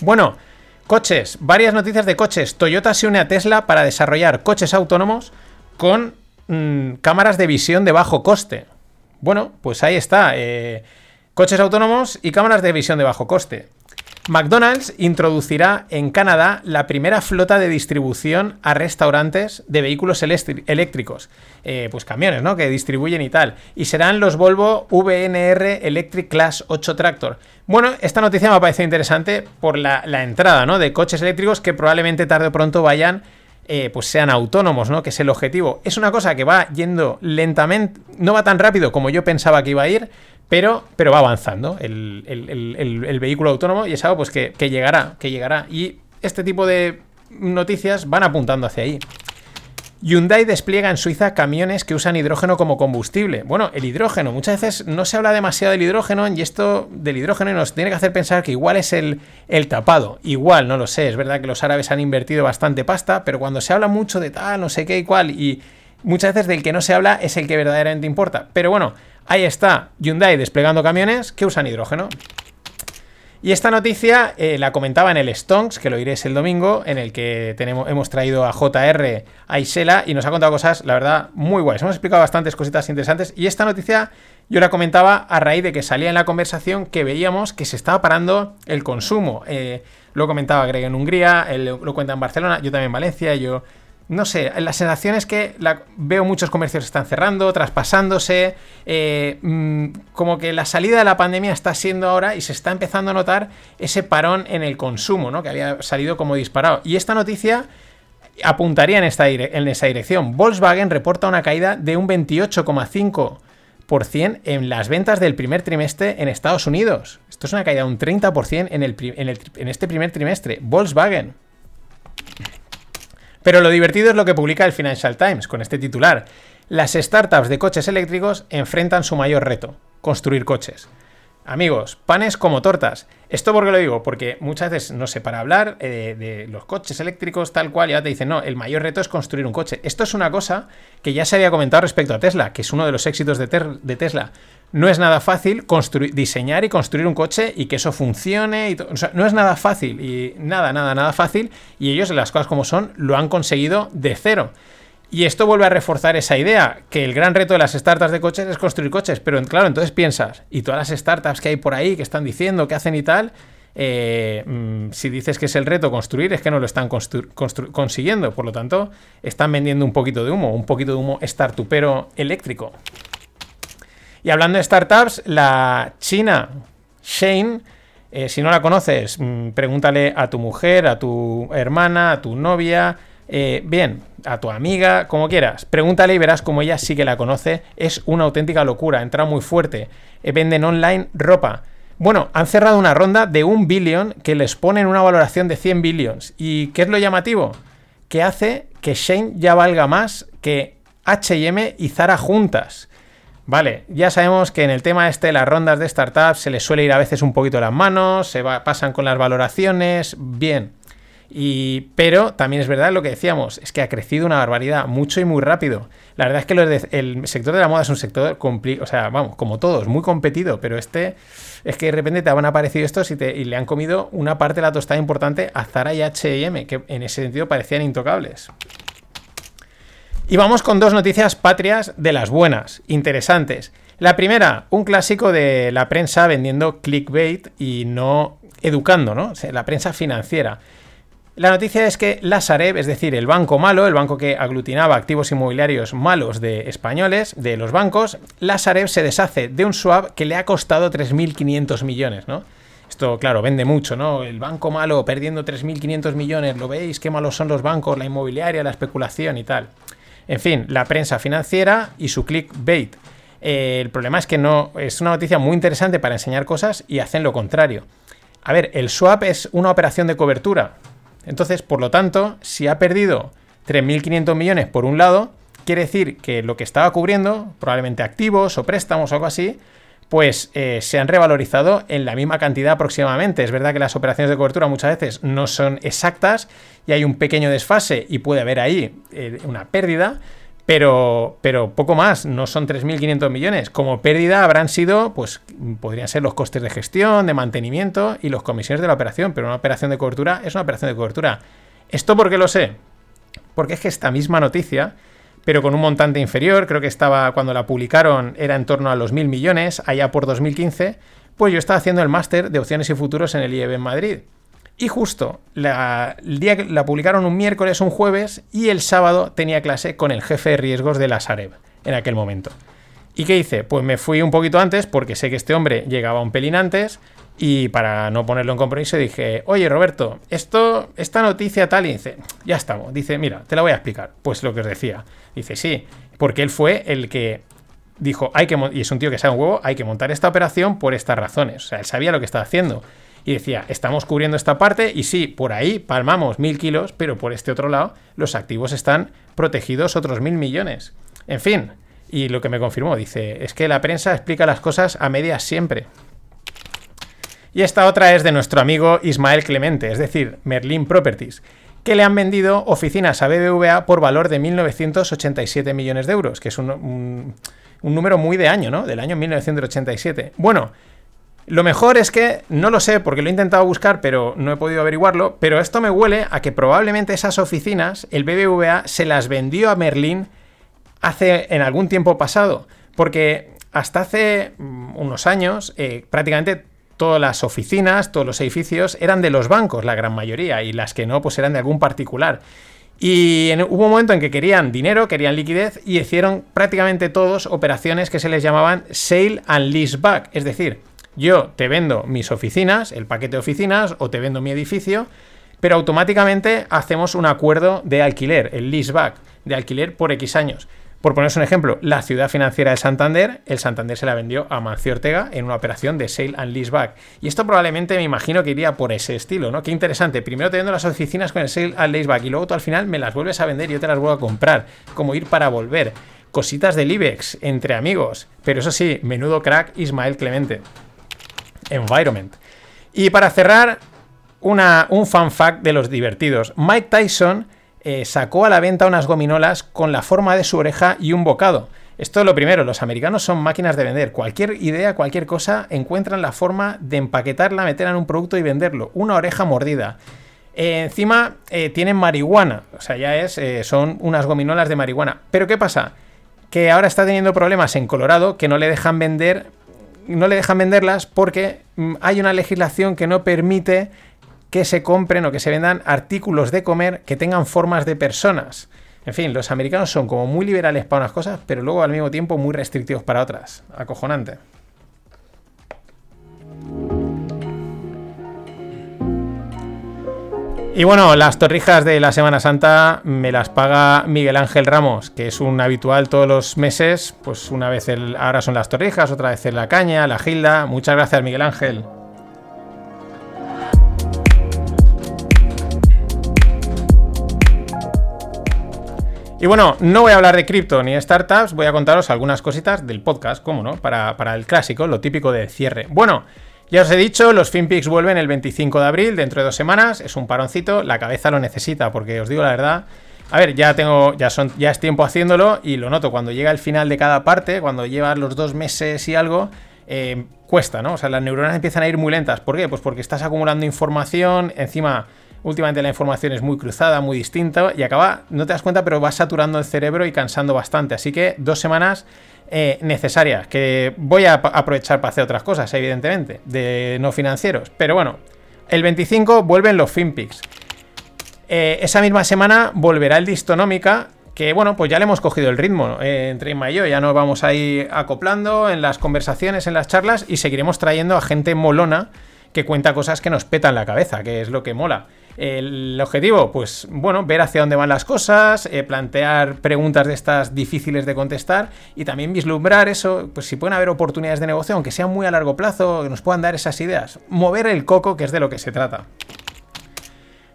[0.00, 0.36] Bueno,
[0.86, 2.56] coches, varias noticias de coches.
[2.56, 5.32] Toyota se une a Tesla para desarrollar coches autónomos
[5.78, 6.14] con
[6.48, 8.66] mm, cámaras de visión de bajo coste.
[9.20, 10.32] Bueno, pues ahí está.
[10.34, 10.84] Eh,
[11.32, 13.68] coches autónomos y cámaras de visión de bajo coste.
[14.28, 21.30] McDonald's introducirá en Canadá la primera flota de distribución a restaurantes de vehículos eléctricos,
[21.62, 22.56] eh, pues camiones, ¿no?
[22.56, 23.54] Que distribuyen y tal.
[23.76, 27.38] Y serán los Volvo VNR Electric Class 8 Tractor.
[27.68, 30.80] Bueno, esta noticia me ha parecido interesante por la, entrada, ¿no?
[30.80, 33.22] De coches eléctricos que probablemente tarde o pronto vayan
[33.68, 35.02] eh, pues sean autónomos, ¿no?
[35.02, 35.80] Que es el objetivo.
[35.84, 39.70] Es una cosa que va yendo lentamente, no va tan rápido como yo pensaba que
[39.70, 40.08] iba a ir,
[40.48, 45.66] pero, pero va avanzando el, vehículo autónomo y es algo pues, que, llegará, que llegará.
[45.70, 47.00] Y este tipo de
[47.30, 48.98] noticias van apuntando hacia ahí.
[50.02, 53.42] Hyundai despliega en Suiza camiones que usan hidrógeno como combustible.
[53.44, 57.52] Bueno, el hidrógeno, muchas veces no se habla demasiado del hidrógeno y esto del hidrógeno
[57.54, 60.18] nos tiene que hacer pensar que igual es el, el tapado.
[60.22, 63.60] Igual, no lo sé, es verdad que los árabes han invertido bastante pasta, pero cuando
[63.60, 65.62] se habla mucho de tal, no sé qué y cual, y
[66.02, 68.48] muchas veces del que no se habla es el que verdaderamente importa.
[68.52, 68.92] Pero bueno,
[69.28, 72.08] Ahí está Hyundai desplegando camiones que usan hidrógeno.
[73.46, 76.98] Y esta noticia eh, la comentaba en el Stonks, que lo iréis el domingo, en
[76.98, 80.94] el que tenemos, hemos traído a JR a Isela y nos ha contado cosas, la
[80.94, 81.80] verdad, muy guays.
[81.80, 84.10] Hemos explicado bastantes cositas interesantes y esta noticia
[84.48, 87.76] yo la comentaba a raíz de que salía en la conversación que veíamos que se
[87.76, 89.44] estaba parando el consumo.
[89.46, 89.84] Eh,
[90.14, 93.62] lo comentaba Greg en Hungría, él lo cuenta en Barcelona, yo también en Valencia, yo
[94.08, 95.56] no sé, la sensación es que
[95.96, 98.54] veo muchos comercios que están cerrando, traspasándose,
[98.86, 102.70] eh, mm, como que la salida de la pandemia está siendo ahora y se está
[102.70, 103.48] empezando a notar
[103.80, 105.42] ese parón en el consumo, ¿no?
[105.42, 106.82] Que había salido como disparado.
[106.84, 107.64] Y esta noticia
[108.44, 110.36] apuntaría en, esta esa dirección.
[110.36, 116.68] Volkswagen reporta una caída de un 28,5% en las ventas del primer trimestre en Estados
[116.68, 117.18] Unidos.
[117.28, 120.60] Esto es una caída de un 30% en, en este primer trimestre.
[120.62, 121.34] Volkswagen.
[123.46, 126.24] Pero lo divertido es lo que publica el Financial Times con este titular.
[126.68, 130.88] Las startups de coches eléctricos enfrentan su mayor reto, construir coches.
[131.48, 133.06] Amigos, panes como tortas.
[133.28, 134.02] ¿Esto por qué lo digo?
[134.02, 138.02] Porque muchas veces, no sé, para hablar eh, de los coches eléctricos tal cual, ya
[138.02, 139.80] te dicen, no, el mayor reto es construir un coche.
[139.84, 140.66] Esto es una cosa
[141.02, 143.46] que ya se había comentado respecto a Tesla, que es uno de los éxitos de,
[143.96, 144.32] Tesla.
[144.72, 145.64] No es nada fácil
[146.12, 148.70] diseñar y construir un coche y que eso funcione.
[148.70, 151.52] Y o sea, no es nada fácil y nada, nada, nada fácil.
[151.78, 154.50] Y ellos, las cosas como son, lo han conseguido de cero.
[155.10, 158.20] Y esto vuelve a reforzar esa idea, que el gran reto de las startups de
[158.20, 159.20] coches es construir coches.
[159.20, 162.66] Pero claro, entonces piensas, y todas las startups que hay por ahí, que están diciendo,
[162.66, 163.32] que hacen y tal,
[163.78, 168.32] eh, mm, si dices que es el reto construir, es que no lo están consiguiendo.
[168.32, 168.90] Por lo tanto,
[169.22, 172.72] están vendiendo un poquito de humo, un poquito de humo startupero eléctrico.
[174.24, 176.48] Y hablando de startups, la china
[177.04, 177.60] Shane,
[178.10, 182.34] eh, si no la conoces, mm, pregúntale a tu mujer, a tu hermana, a tu
[182.34, 182.96] novia,
[183.28, 185.64] eh, bien, a tu amiga, como quieras.
[185.64, 187.62] Pregúntale y verás como ella sí que la conoce.
[187.76, 189.88] Es una auténtica locura, entra muy fuerte.
[190.22, 191.62] Eh, venden online ropa.
[191.98, 195.82] Bueno, han cerrado una ronda de un billón que les ponen una valoración de 100
[195.82, 196.34] billions.
[196.36, 197.52] ¿Y qué es lo llamativo?
[198.08, 202.88] Que hace que Shane ya valga más que HM y Zara juntas.
[203.46, 206.82] Vale, ya sabemos que en el tema este, las rondas de startups, se les suele
[206.84, 210.72] ir a veces un poquito las manos, se va- pasan con las valoraciones, bien.
[211.38, 215.20] Y, pero también es verdad lo que decíamos, es que ha crecido una barbaridad, mucho
[215.20, 215.90] y muy rápido.
[216.16, 219.10] La verdad es que el sector de la moda es un sector, compli- o sea,
[219.10, 221.14] vamos, como todos, muy competido, pero este
[221.62, 224.62] es que de repente te han aparecido estos y, le han comido una parte de
[224.62, 228.48] la tostada importante a Zara y H&M, que en ese sentido parecían intocables.
[230.28, 233.74] Y vamos con dos noticias patrias de las buenas, interesantes.
[233.98, 239.34] La primera, un clásico de la prensa vendiendo clickbait y no educando, ¿no?
[239.52, 240.60] La prensa financiera.
[241.36, 244.96] La noticia es que la Sareb, es decir, el banco malo, el banco que aglutinaba
[244.96, 250.12] activos inmobiliarios malos de españoles, de los bancos, la Sareb se deshace de un swap
[250.12, 252.42] que le ha costado 3.500 millones, ¿no?
[252.88, 254.22] Esto, claro, vende mucho, ¿no?
[254.22, 257.00] El banco malo perdiendo 3.500 millones, ¿lo veis?
[257.00, 259.68] Qué malos son los bancos, la inmobiliaria, la especulación y tal.
[260.28, 262.96] En fin, la prensa financiera y su clickbait.
[263.42, 267.00] Eh, el problema es que no es una noticia muy interesante para enseñar cosas y
[267.00, 267.84] hacen lo contrario.
[268.42, 270.76] A ver, el swap es una operación de cobertura.
[271.26, 273.32] Entonces, por lo tanto, si ha perdido
[273.66, 275.32] 3.500 millones por un lado,
[275.64, 279.58] quiere decir que lo que estaba cubriendo, probablemente activos o préstamos o algo así,
[280.08, 283.42] pues eh, se han revalorizado en la misma cantidad aproximadamente.
[283.42, 286.48] Es verdad que las operaciones de cobertura muchas veces no son exactas
[286.86, 290.20] y hay un pequeño desfase y puede haber ahí eh, una pérdida,
[290.66, 293.70] pero, pero poco más, no son 3.500 millones.
[293.70, 295.40] Como pérdida habrán sido, pues
[295.80, 299.46] podrían ser los costes de gestión, de mantenimiento y los comisiones de la operación, pero
[299.46, 301.38] una operación de cobertura es una operación de cobertura.
[301.88, 302.72] ¿Esto por qué lo sé?
[303.54, 304.96] Porque es que esta misma noticia,
[305.44, 308.96] pero con un montante inferior, creo que estaba cuando la publicaron era en torno a
[308.96, 310.98] los mil millones, allá por 2015,
[311.36, 314.18] pues yo estaba haciendo el máster de opciones y futuros en el IEB en Madrid.
[314.78, 319.32] Y justo la, el día que la publicaron un miércoles, un jueves, y el sábado
[319.32, 321.52] tenía clase con el jefe de riesgos de la Sareb
[321.84, 322.50] en aquel momento.
[323.14, 323.64] ¿Y qué hice?
[323.64, 327.00] Pues me fui un poquito antes porque sé que este hombre llegaba un pelín antes
[327.38, 332.16] y para no ponerlo en compromiso dije, oye Roberto, esto, esta noticia tal, y dice,
[332.44, 332.92] ya estamos.
[332.92, 334.10] Dice, mira, te la voy a explicar.
[334.22, 335.04] Pues lo que os decía.
[335.34, 335.86] Dice, sí,
[336.18, 337.40] porque él fue el que
[337.98, 340.28] dijo, hay que, y es un tío que sabe un huevo, hay que montar esta
[340.28, 341.64] operación por estas razones.
[341.64, 342.82] O sea, él sabía lo que estaba haciendo.
[343.26, 347.32] Y decía, estamos cubriendo esta parte y sí, por ahí palmamos mil kilos, pero por
[347.34, 350.94] este otro lado los activos están protegidos otros mil millones.
[351.26, 351.72] En fin,
[352.08, 355.42] y lo que me confirmó, dice, es que la prensa explica las cosas a medias
[355.42, 355.86] siempre.
[357.52, 361.42] Y esta otra es de nuestro amigo Ismael Clemente, es decir, Merlin Properties,
[361.82, 366.48] que le han vendido oficinas a BBVA por valor de 1.987 millones de euros, que
[366.50, 367.34] es un, un-
[367.82, 368.86] un número muy de año, ¿no?
[368.86, 370.32] Del año 1987.
[370.36, 370.72] Bueno,
[371.46, 374.56] lo mejor es que no lo sé porque lo he intentado buscar, pero no he
[374.56, 375.36] podido averiguarlo.
[375.38, 379.76] Pero esto me huele a que probablemente esas oficinas, el BBVA se las vendió a
[379.76, 380.26] Merlin
[381.00, 382.66] hace en algún tiempo pasado.
[382.96, 386.64] Porque hasta hace mm, unos años, eh, prácticamente
[386.96, 390.94] todas las oficinas, todos los edificios eran de los bancos, la gran mayoría, y las
[390.94, 392.40] que no, pues eran de algún particular.
[392.98, 397.44] Y en- hubo un momento en que querían dinero, querían liquidez y hicieron prácticamente todos
[397.46, 400.30] operaciones que se les llamaban sale and lease back.
[400.32, 400.80] Es decir,
[401.16, 405.06] yo te vendo mis oficinas, el paquete de oficinas, o te vendo mi edificio,
[405.60, 410.68] pero automáticamente hacemos un acuerdo de alquiler, el lease back, de alquiler por X años.
[411.00, 414.60] Por poneros un ejemplo, la ciudad financiera de Santander, el Santander se la vendió a
[414.60, 416.96] Mancio Ortega en una operación de sale and lease back.
[417.20, 419.62] Y esto probablemente me imagino que iría por ese estilo, ¿no?
[419.62, 420.20] Qué interesante.
[420.22, 422.60] Primero te vendo las oficinas con el sale and lease back y luego tú al
[422.60, 424.66] final me las vuelves a vender y yo te las vuelvo a comprar.
[424.94, 425.92] Como ir para volver.
[426.32, 428.26] Cositas del IBEX, entre amigos.
[428.42, 430.60] Pero eso sí, menudo crack Ismael Clemente.
[431.70, 432.34] Environment.
[432.92, 433.78] Y para cerrar,
[434.40, 436.52] una, un fan fact de los divertidos.
[436.56, 437.46] Mike Tyson
[437.80, 441.24] eh, sacó a la venta unas gominolas con la forma de su oreja y un
[441.24, 441.68] bocado.
[441.98, 444.12] Esto es lo primero, los americanos son máquinas de vender.
[444.12, 448.90] Cualquier idea, cualquier cosa, encuentran la forma de empaquetarla, meterla en un producto y venderlo.
[448.94, 449.96] Una oreja mordida.
[450.54, 455.22] Eh, encima eh, tienen marihuana, o sea, ya es, son unas gominolas de marihuana.
[455.30, 455.92] Pero ¿qué pasa?
[456.50, 459.46] Que ahora está teniendo problemas en Colorado que no le dejan vender,
[460.08, 463.90] no le dejan venderlas porque mm, hay una legislación que no permite
[464.50, 468.68] que se compren o que se vendan artículos de comer que tengan formas de personas.
[469.04, 472.10] En fin, los americanos son como muy liberales para unas cosas, pero luego al mismo
[472.10, 473.62] tiempo muy restrictivos para otras.
[473.76, 474.38] Acojonante.
[480.78, 485.26] Y bueno, las torrijas de la Semana Santa me las paga Miguel Ángel Ramos, que
[485.26, 487.14] es un habitual todos los meses.
[487.24, 490.66] Pues una vez el, ahora son las torrijas, otra vez la caña, la gilda.
[490.66, 491.82] Muchas gracias, Miguel Ángel.
[499.40, 502.42] Y bueno, no voy a hablar de cripto ni de startups, voy a contaros algunas
[502.42, 503.76] cositas del podcast, ¿cómo no?
[503.76, 505.86] Para, para el clásico, lo típico de cierre.
[505.88, 506.24] Bueno,
[506.70, 510.00] ya os he dicho, los FinPix vuelven el 25 de abril, dentro de dos semanas,
[510.00, 512.84] es un paroncito, la cabeza lo necesita, porque os digo la verdad,
[513.30, 516.50] a ver, ya tengo, ya son, ya es tiempo haciéndolo y lo noto cuando llega
[516.50, 519.50] el final de cada parte, cuando llevas los dos meses y algo,
[519.88, 520.94] eh, cuesta, ¿no?
[520.94, 522.40] O sea, las neuronas empiezan a ir muy lentas.
[522.40, 522.68] ¿Por qué?
[522.68, 525.06] Pues porque estás acumulando información, encima
[525.42, 529.00] últimamente la información es muy cruzada, muy distinta y acaba, no te das cuenta, pero
[529.00, 530.94] va saturando el cerebro y cansando bastante.
[530.94, 532.04] Así que dos semanas
[532.48, 537.70] eh, necesarias, que voy a aprovechar para hacer otras cosas, evidentemente, de no financieros.
[537.76, 538.18] Pero bueno,
[538.68, 540.40] el 25 vuelven los FinPix.
[541.48, 545.56] Eh, esa misma semana volverá el Distonómica, que bueno, pues ya le hemos cogido el
[545.56, 549.66] ritmo eh, entre Inma y yo, ya nos vamos a ir acoplando en las conversaciones,
[549.66, 552.10] en las charlas y seguiremos trayendo a gente molona
[552.52, 555.06] que cuenta cosas que nos petan la cabeza, que es lo que mola.
[555.36, 560.54] El objetivo, pues bueno, ver hacia dónde van las cosas, eh, plantear preguntas de estas
[560.54, 564.90] difíciles de contestar y también vislumbrar eso, pues si pueden haber oportunidades de negocio, aunque
[564.90, 567.20] sean muy a largo plazo, que nos puedan dar esas ideas.
[567.28, 569.04] Mover el coco, que es de lo que se trata.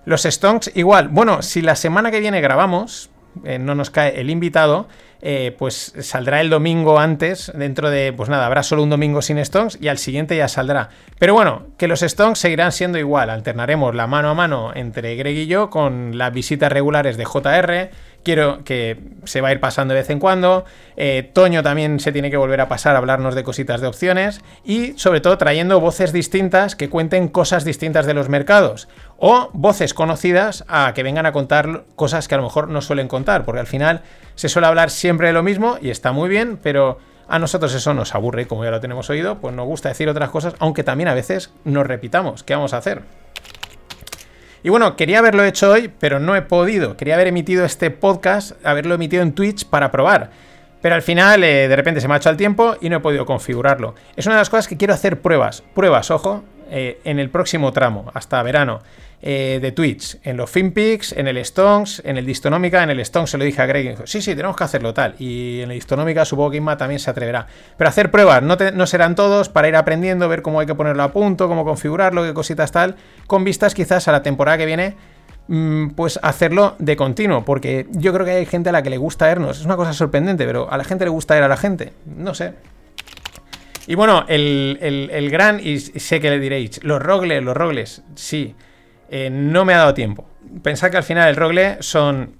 [0.03, 1.09] Los stonks, igual.
[1.09, 3.10] Bueno, si la semana que viene grabamos,
[3.43, 4.87] eh, no nos cae el invitado,
[5.21, 9.37] eh, pues saldrá el domingo antes, dentro de, pues nada, habrá solo un domingo sin
[9.37, 10.89] Stones y al siguiente ya saldrá.
[11.19, 15.37] Pero bueno, que los Stones seguirán siendo igual, alternaremos la mano a mano entre Greg
[15.37, 17.91] y yo con las visitas regulares de JR,
[18.23, 20.65] quiero que se va a ir pasando de vez en cuando.
[20.95, 24.41] Eh, Toño también se tiene que volver a pasar a hablarnos de cositas de opciones
[24.63, 29.93] y sobre todo trayendo voces distintas que cuenten cosas distintas de los mercados o voces
[29.93, 33.59] conocidas a que vengan a contar cosas que a lo mejor no suelen contar, porque
[33.59, 34.01] al final
[34.35, 36.97] se suele hablar siempre de lo mismo y está muy bien, pero
[37.27, 40.29] a nosotros eso nos aburre, como ya lo tenemos oído, pues nos gusta decir otras
[40.31, 42.43] cosas, aunque también a veces nos repitamos.
[42.43, 43.03] ¿Qué vamos a hacer?
[44.63, 46.95] Y bueno, quería haberlo hecho hoy, pero no he podido.
[46.95, 50.29] Quería haber emitido este podcast, haberlo emitido en Twitch para probar.
[50.81, 52.99] Pero al final, eh, de repente se me ha hecho el tiempo y no he
[52.99, 53.95] podido configurarlo.
[54.15, 55.63] Es una de las cosas que quiero hacer pruebas.
[55.73, 56.43] Pruebas, ojo,
[56.73, 58.79] eh, en el próximo tramo, hasta verano.
[59.23, 63.29] Eh, de Twitch, en los FinPix, en el Stones, en el Distonómica, en el Stones
[63.29, 65.13] se lo dije a Greg y dijo, sí, sí, tenemos que hacerlo tal.
[65.19, 67.45] Y en el Distonómica supongo que Inma también se atreverá.
[67.77, 71.03] Pero hacer pruebas, no, no serán todos, para ir aprendiendo, ver cómo hay que ponerlo
[71.03, 72.95] a punto, cómo configurarlo, qué cositas tal,
[73.27, 74.95] con vistas quizás a la temporada que viene
[75.49, 78.97] mm, pues hacerlo de continuo, porque yo creo que hay gente a la que le
[78.97, 79.59] gusta vernos.
[79.59, 81.93] Es una cosa sorprendente, pero a la gente le gusta ver a la gente.
[82.07, 82.55] No sé.
[83.91, 88.55] Y bueno, el, el gran, y sé que le diréis, los rogles, los rogles, sí.
[89.09, 90.29] Eh, no me ha dado tiempo.
[90.63, 92.37] Pensad que al final el rogle son.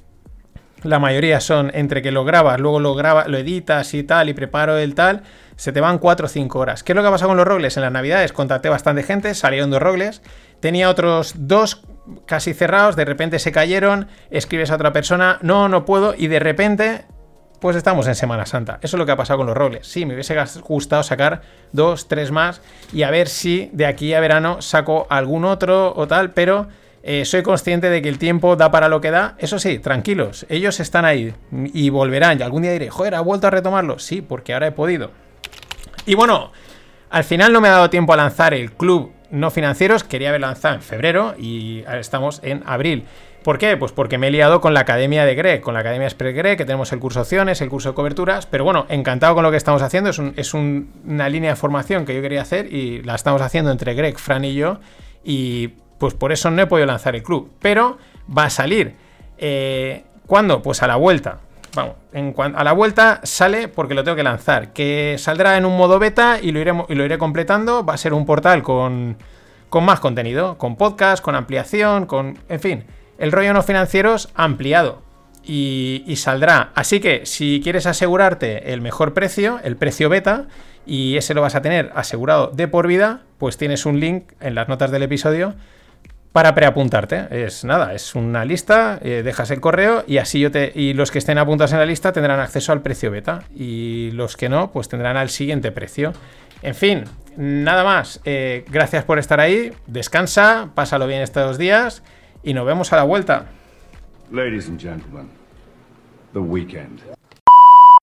[0.84, 4.34] La mayoría son entre que lo grabas, luego lo grabas, lo editas y tal, y
[4.34, 5.24] preparo el tal.
[5.58, 6.84] Se te van 4 o 5 horas.
[6.84, 7.76] ¿Qué es lo que ha pasado con los rogles?
[7.76, 10.22] En las navidades contacté bastante gente, salieron dos rogles.
[10.62, 11.84] Tenía otros dos
[12.26, 14.08] casi cerrados, de repente se cayeron.
[14.30, 17.04] Escribes a otra persona, no, no puedo, y de repente
[17.62, 18.80] pues estamos en Semana Santa.
[18.82, 19.88] Eso es lo que ha pasado con los roles.
[19.88, 22.60] Sí, me hubiese gustado sacar dos, tres más
[22.92, 26.68] y a ver si de aquí a verano saco algún otro o tal, pero
[27.04, 29.36] eh, soy consciente de que el tiempo da para lo que da.
[29.38, 32.40] Eso sí, tranquilos, ellos están ahí y volverán.
[32.40, 34.00] Y algún día diré, joder, ¿ha vuelto a retomarlo?
[34.00, 35.12] Sí, porque ahora he podido.
[36.08, 36.52] Y bueno,
[37.12, 40.04] al final no me ha dado tiempo a lanzar el club no financieros.
[40.04, 43.06] Quería haber lanzado en febrero y estamos en abril.
[43.44, 43.76] ¿Por qué?
[43.76, 46.58] Pues porque me he liado con la academia de Greg, con la academia Express Greg,
[46.58, 49.58] que tenemos el curso opciones, el curso de coberturas, pero bueno, encantado con lo que
[49.58, 53.72] estamos haciendo, es, una línea de formación que yo quería hacer y la estamos haciendo
[53.72, 54.80] entre Greg, Fran y yo,
[55.24, 57.98] y pues por eso no he podido lanzar el club, pero
[58.36, 58.96] va a salir.
[59.40, 60.62] Eh, ¿Cuándo?
[60.62, 61.40] Pues a la vuelta.
[61.76, 61.96] vamos,
[62.56, 64.72] a la vuelta sale porque lo tengo que lanzar.
[64.74, 67.86] Que saldrá en un modo beta y lo iré, y lo iré completando.
[67.86, 69.18] Va a ser un portal con,
[69.70, 72.40] con más contenido, con podcast, con ampliación, con.
[72.50, 72.86] En fin,
[73.22, 75.04] el rollo no financieros ampliado.
[75.44, 76.72] Y, saldrá.
[76.76, 80.46] Así que si quieres asegurarte el mejor precio, el precio beta,
[80.86, 84.56] y ese lo vas a tener asegurado de por vida, pues tienes un link en
[84.56, 85.54] las notas del episodio
[86.32, 87.28] para preapuntarte.
[87.46, 90.72] Es nada, es una lista, eh, dejas el correo y así yo te.
[90.74, 93.44] Y los que estén apuntados en la lista tendrán acceso al precio beta.
[93.56, 96.14] Y los que no, pues tendrán al siguiente precio.
[96.62, 97.04] En fin,
[97.36, 98.20] nada más.
[98.26, 99.74] Eh, gracias por estar ahí.
[99.86, 102.04] Descansa, pásalo bien estos días
[102.44, 103.46] y nos vemos a la vuelta.
[104.32, 105.30] Ladies and gentlemen,
[106.34, 107.02] the weekend.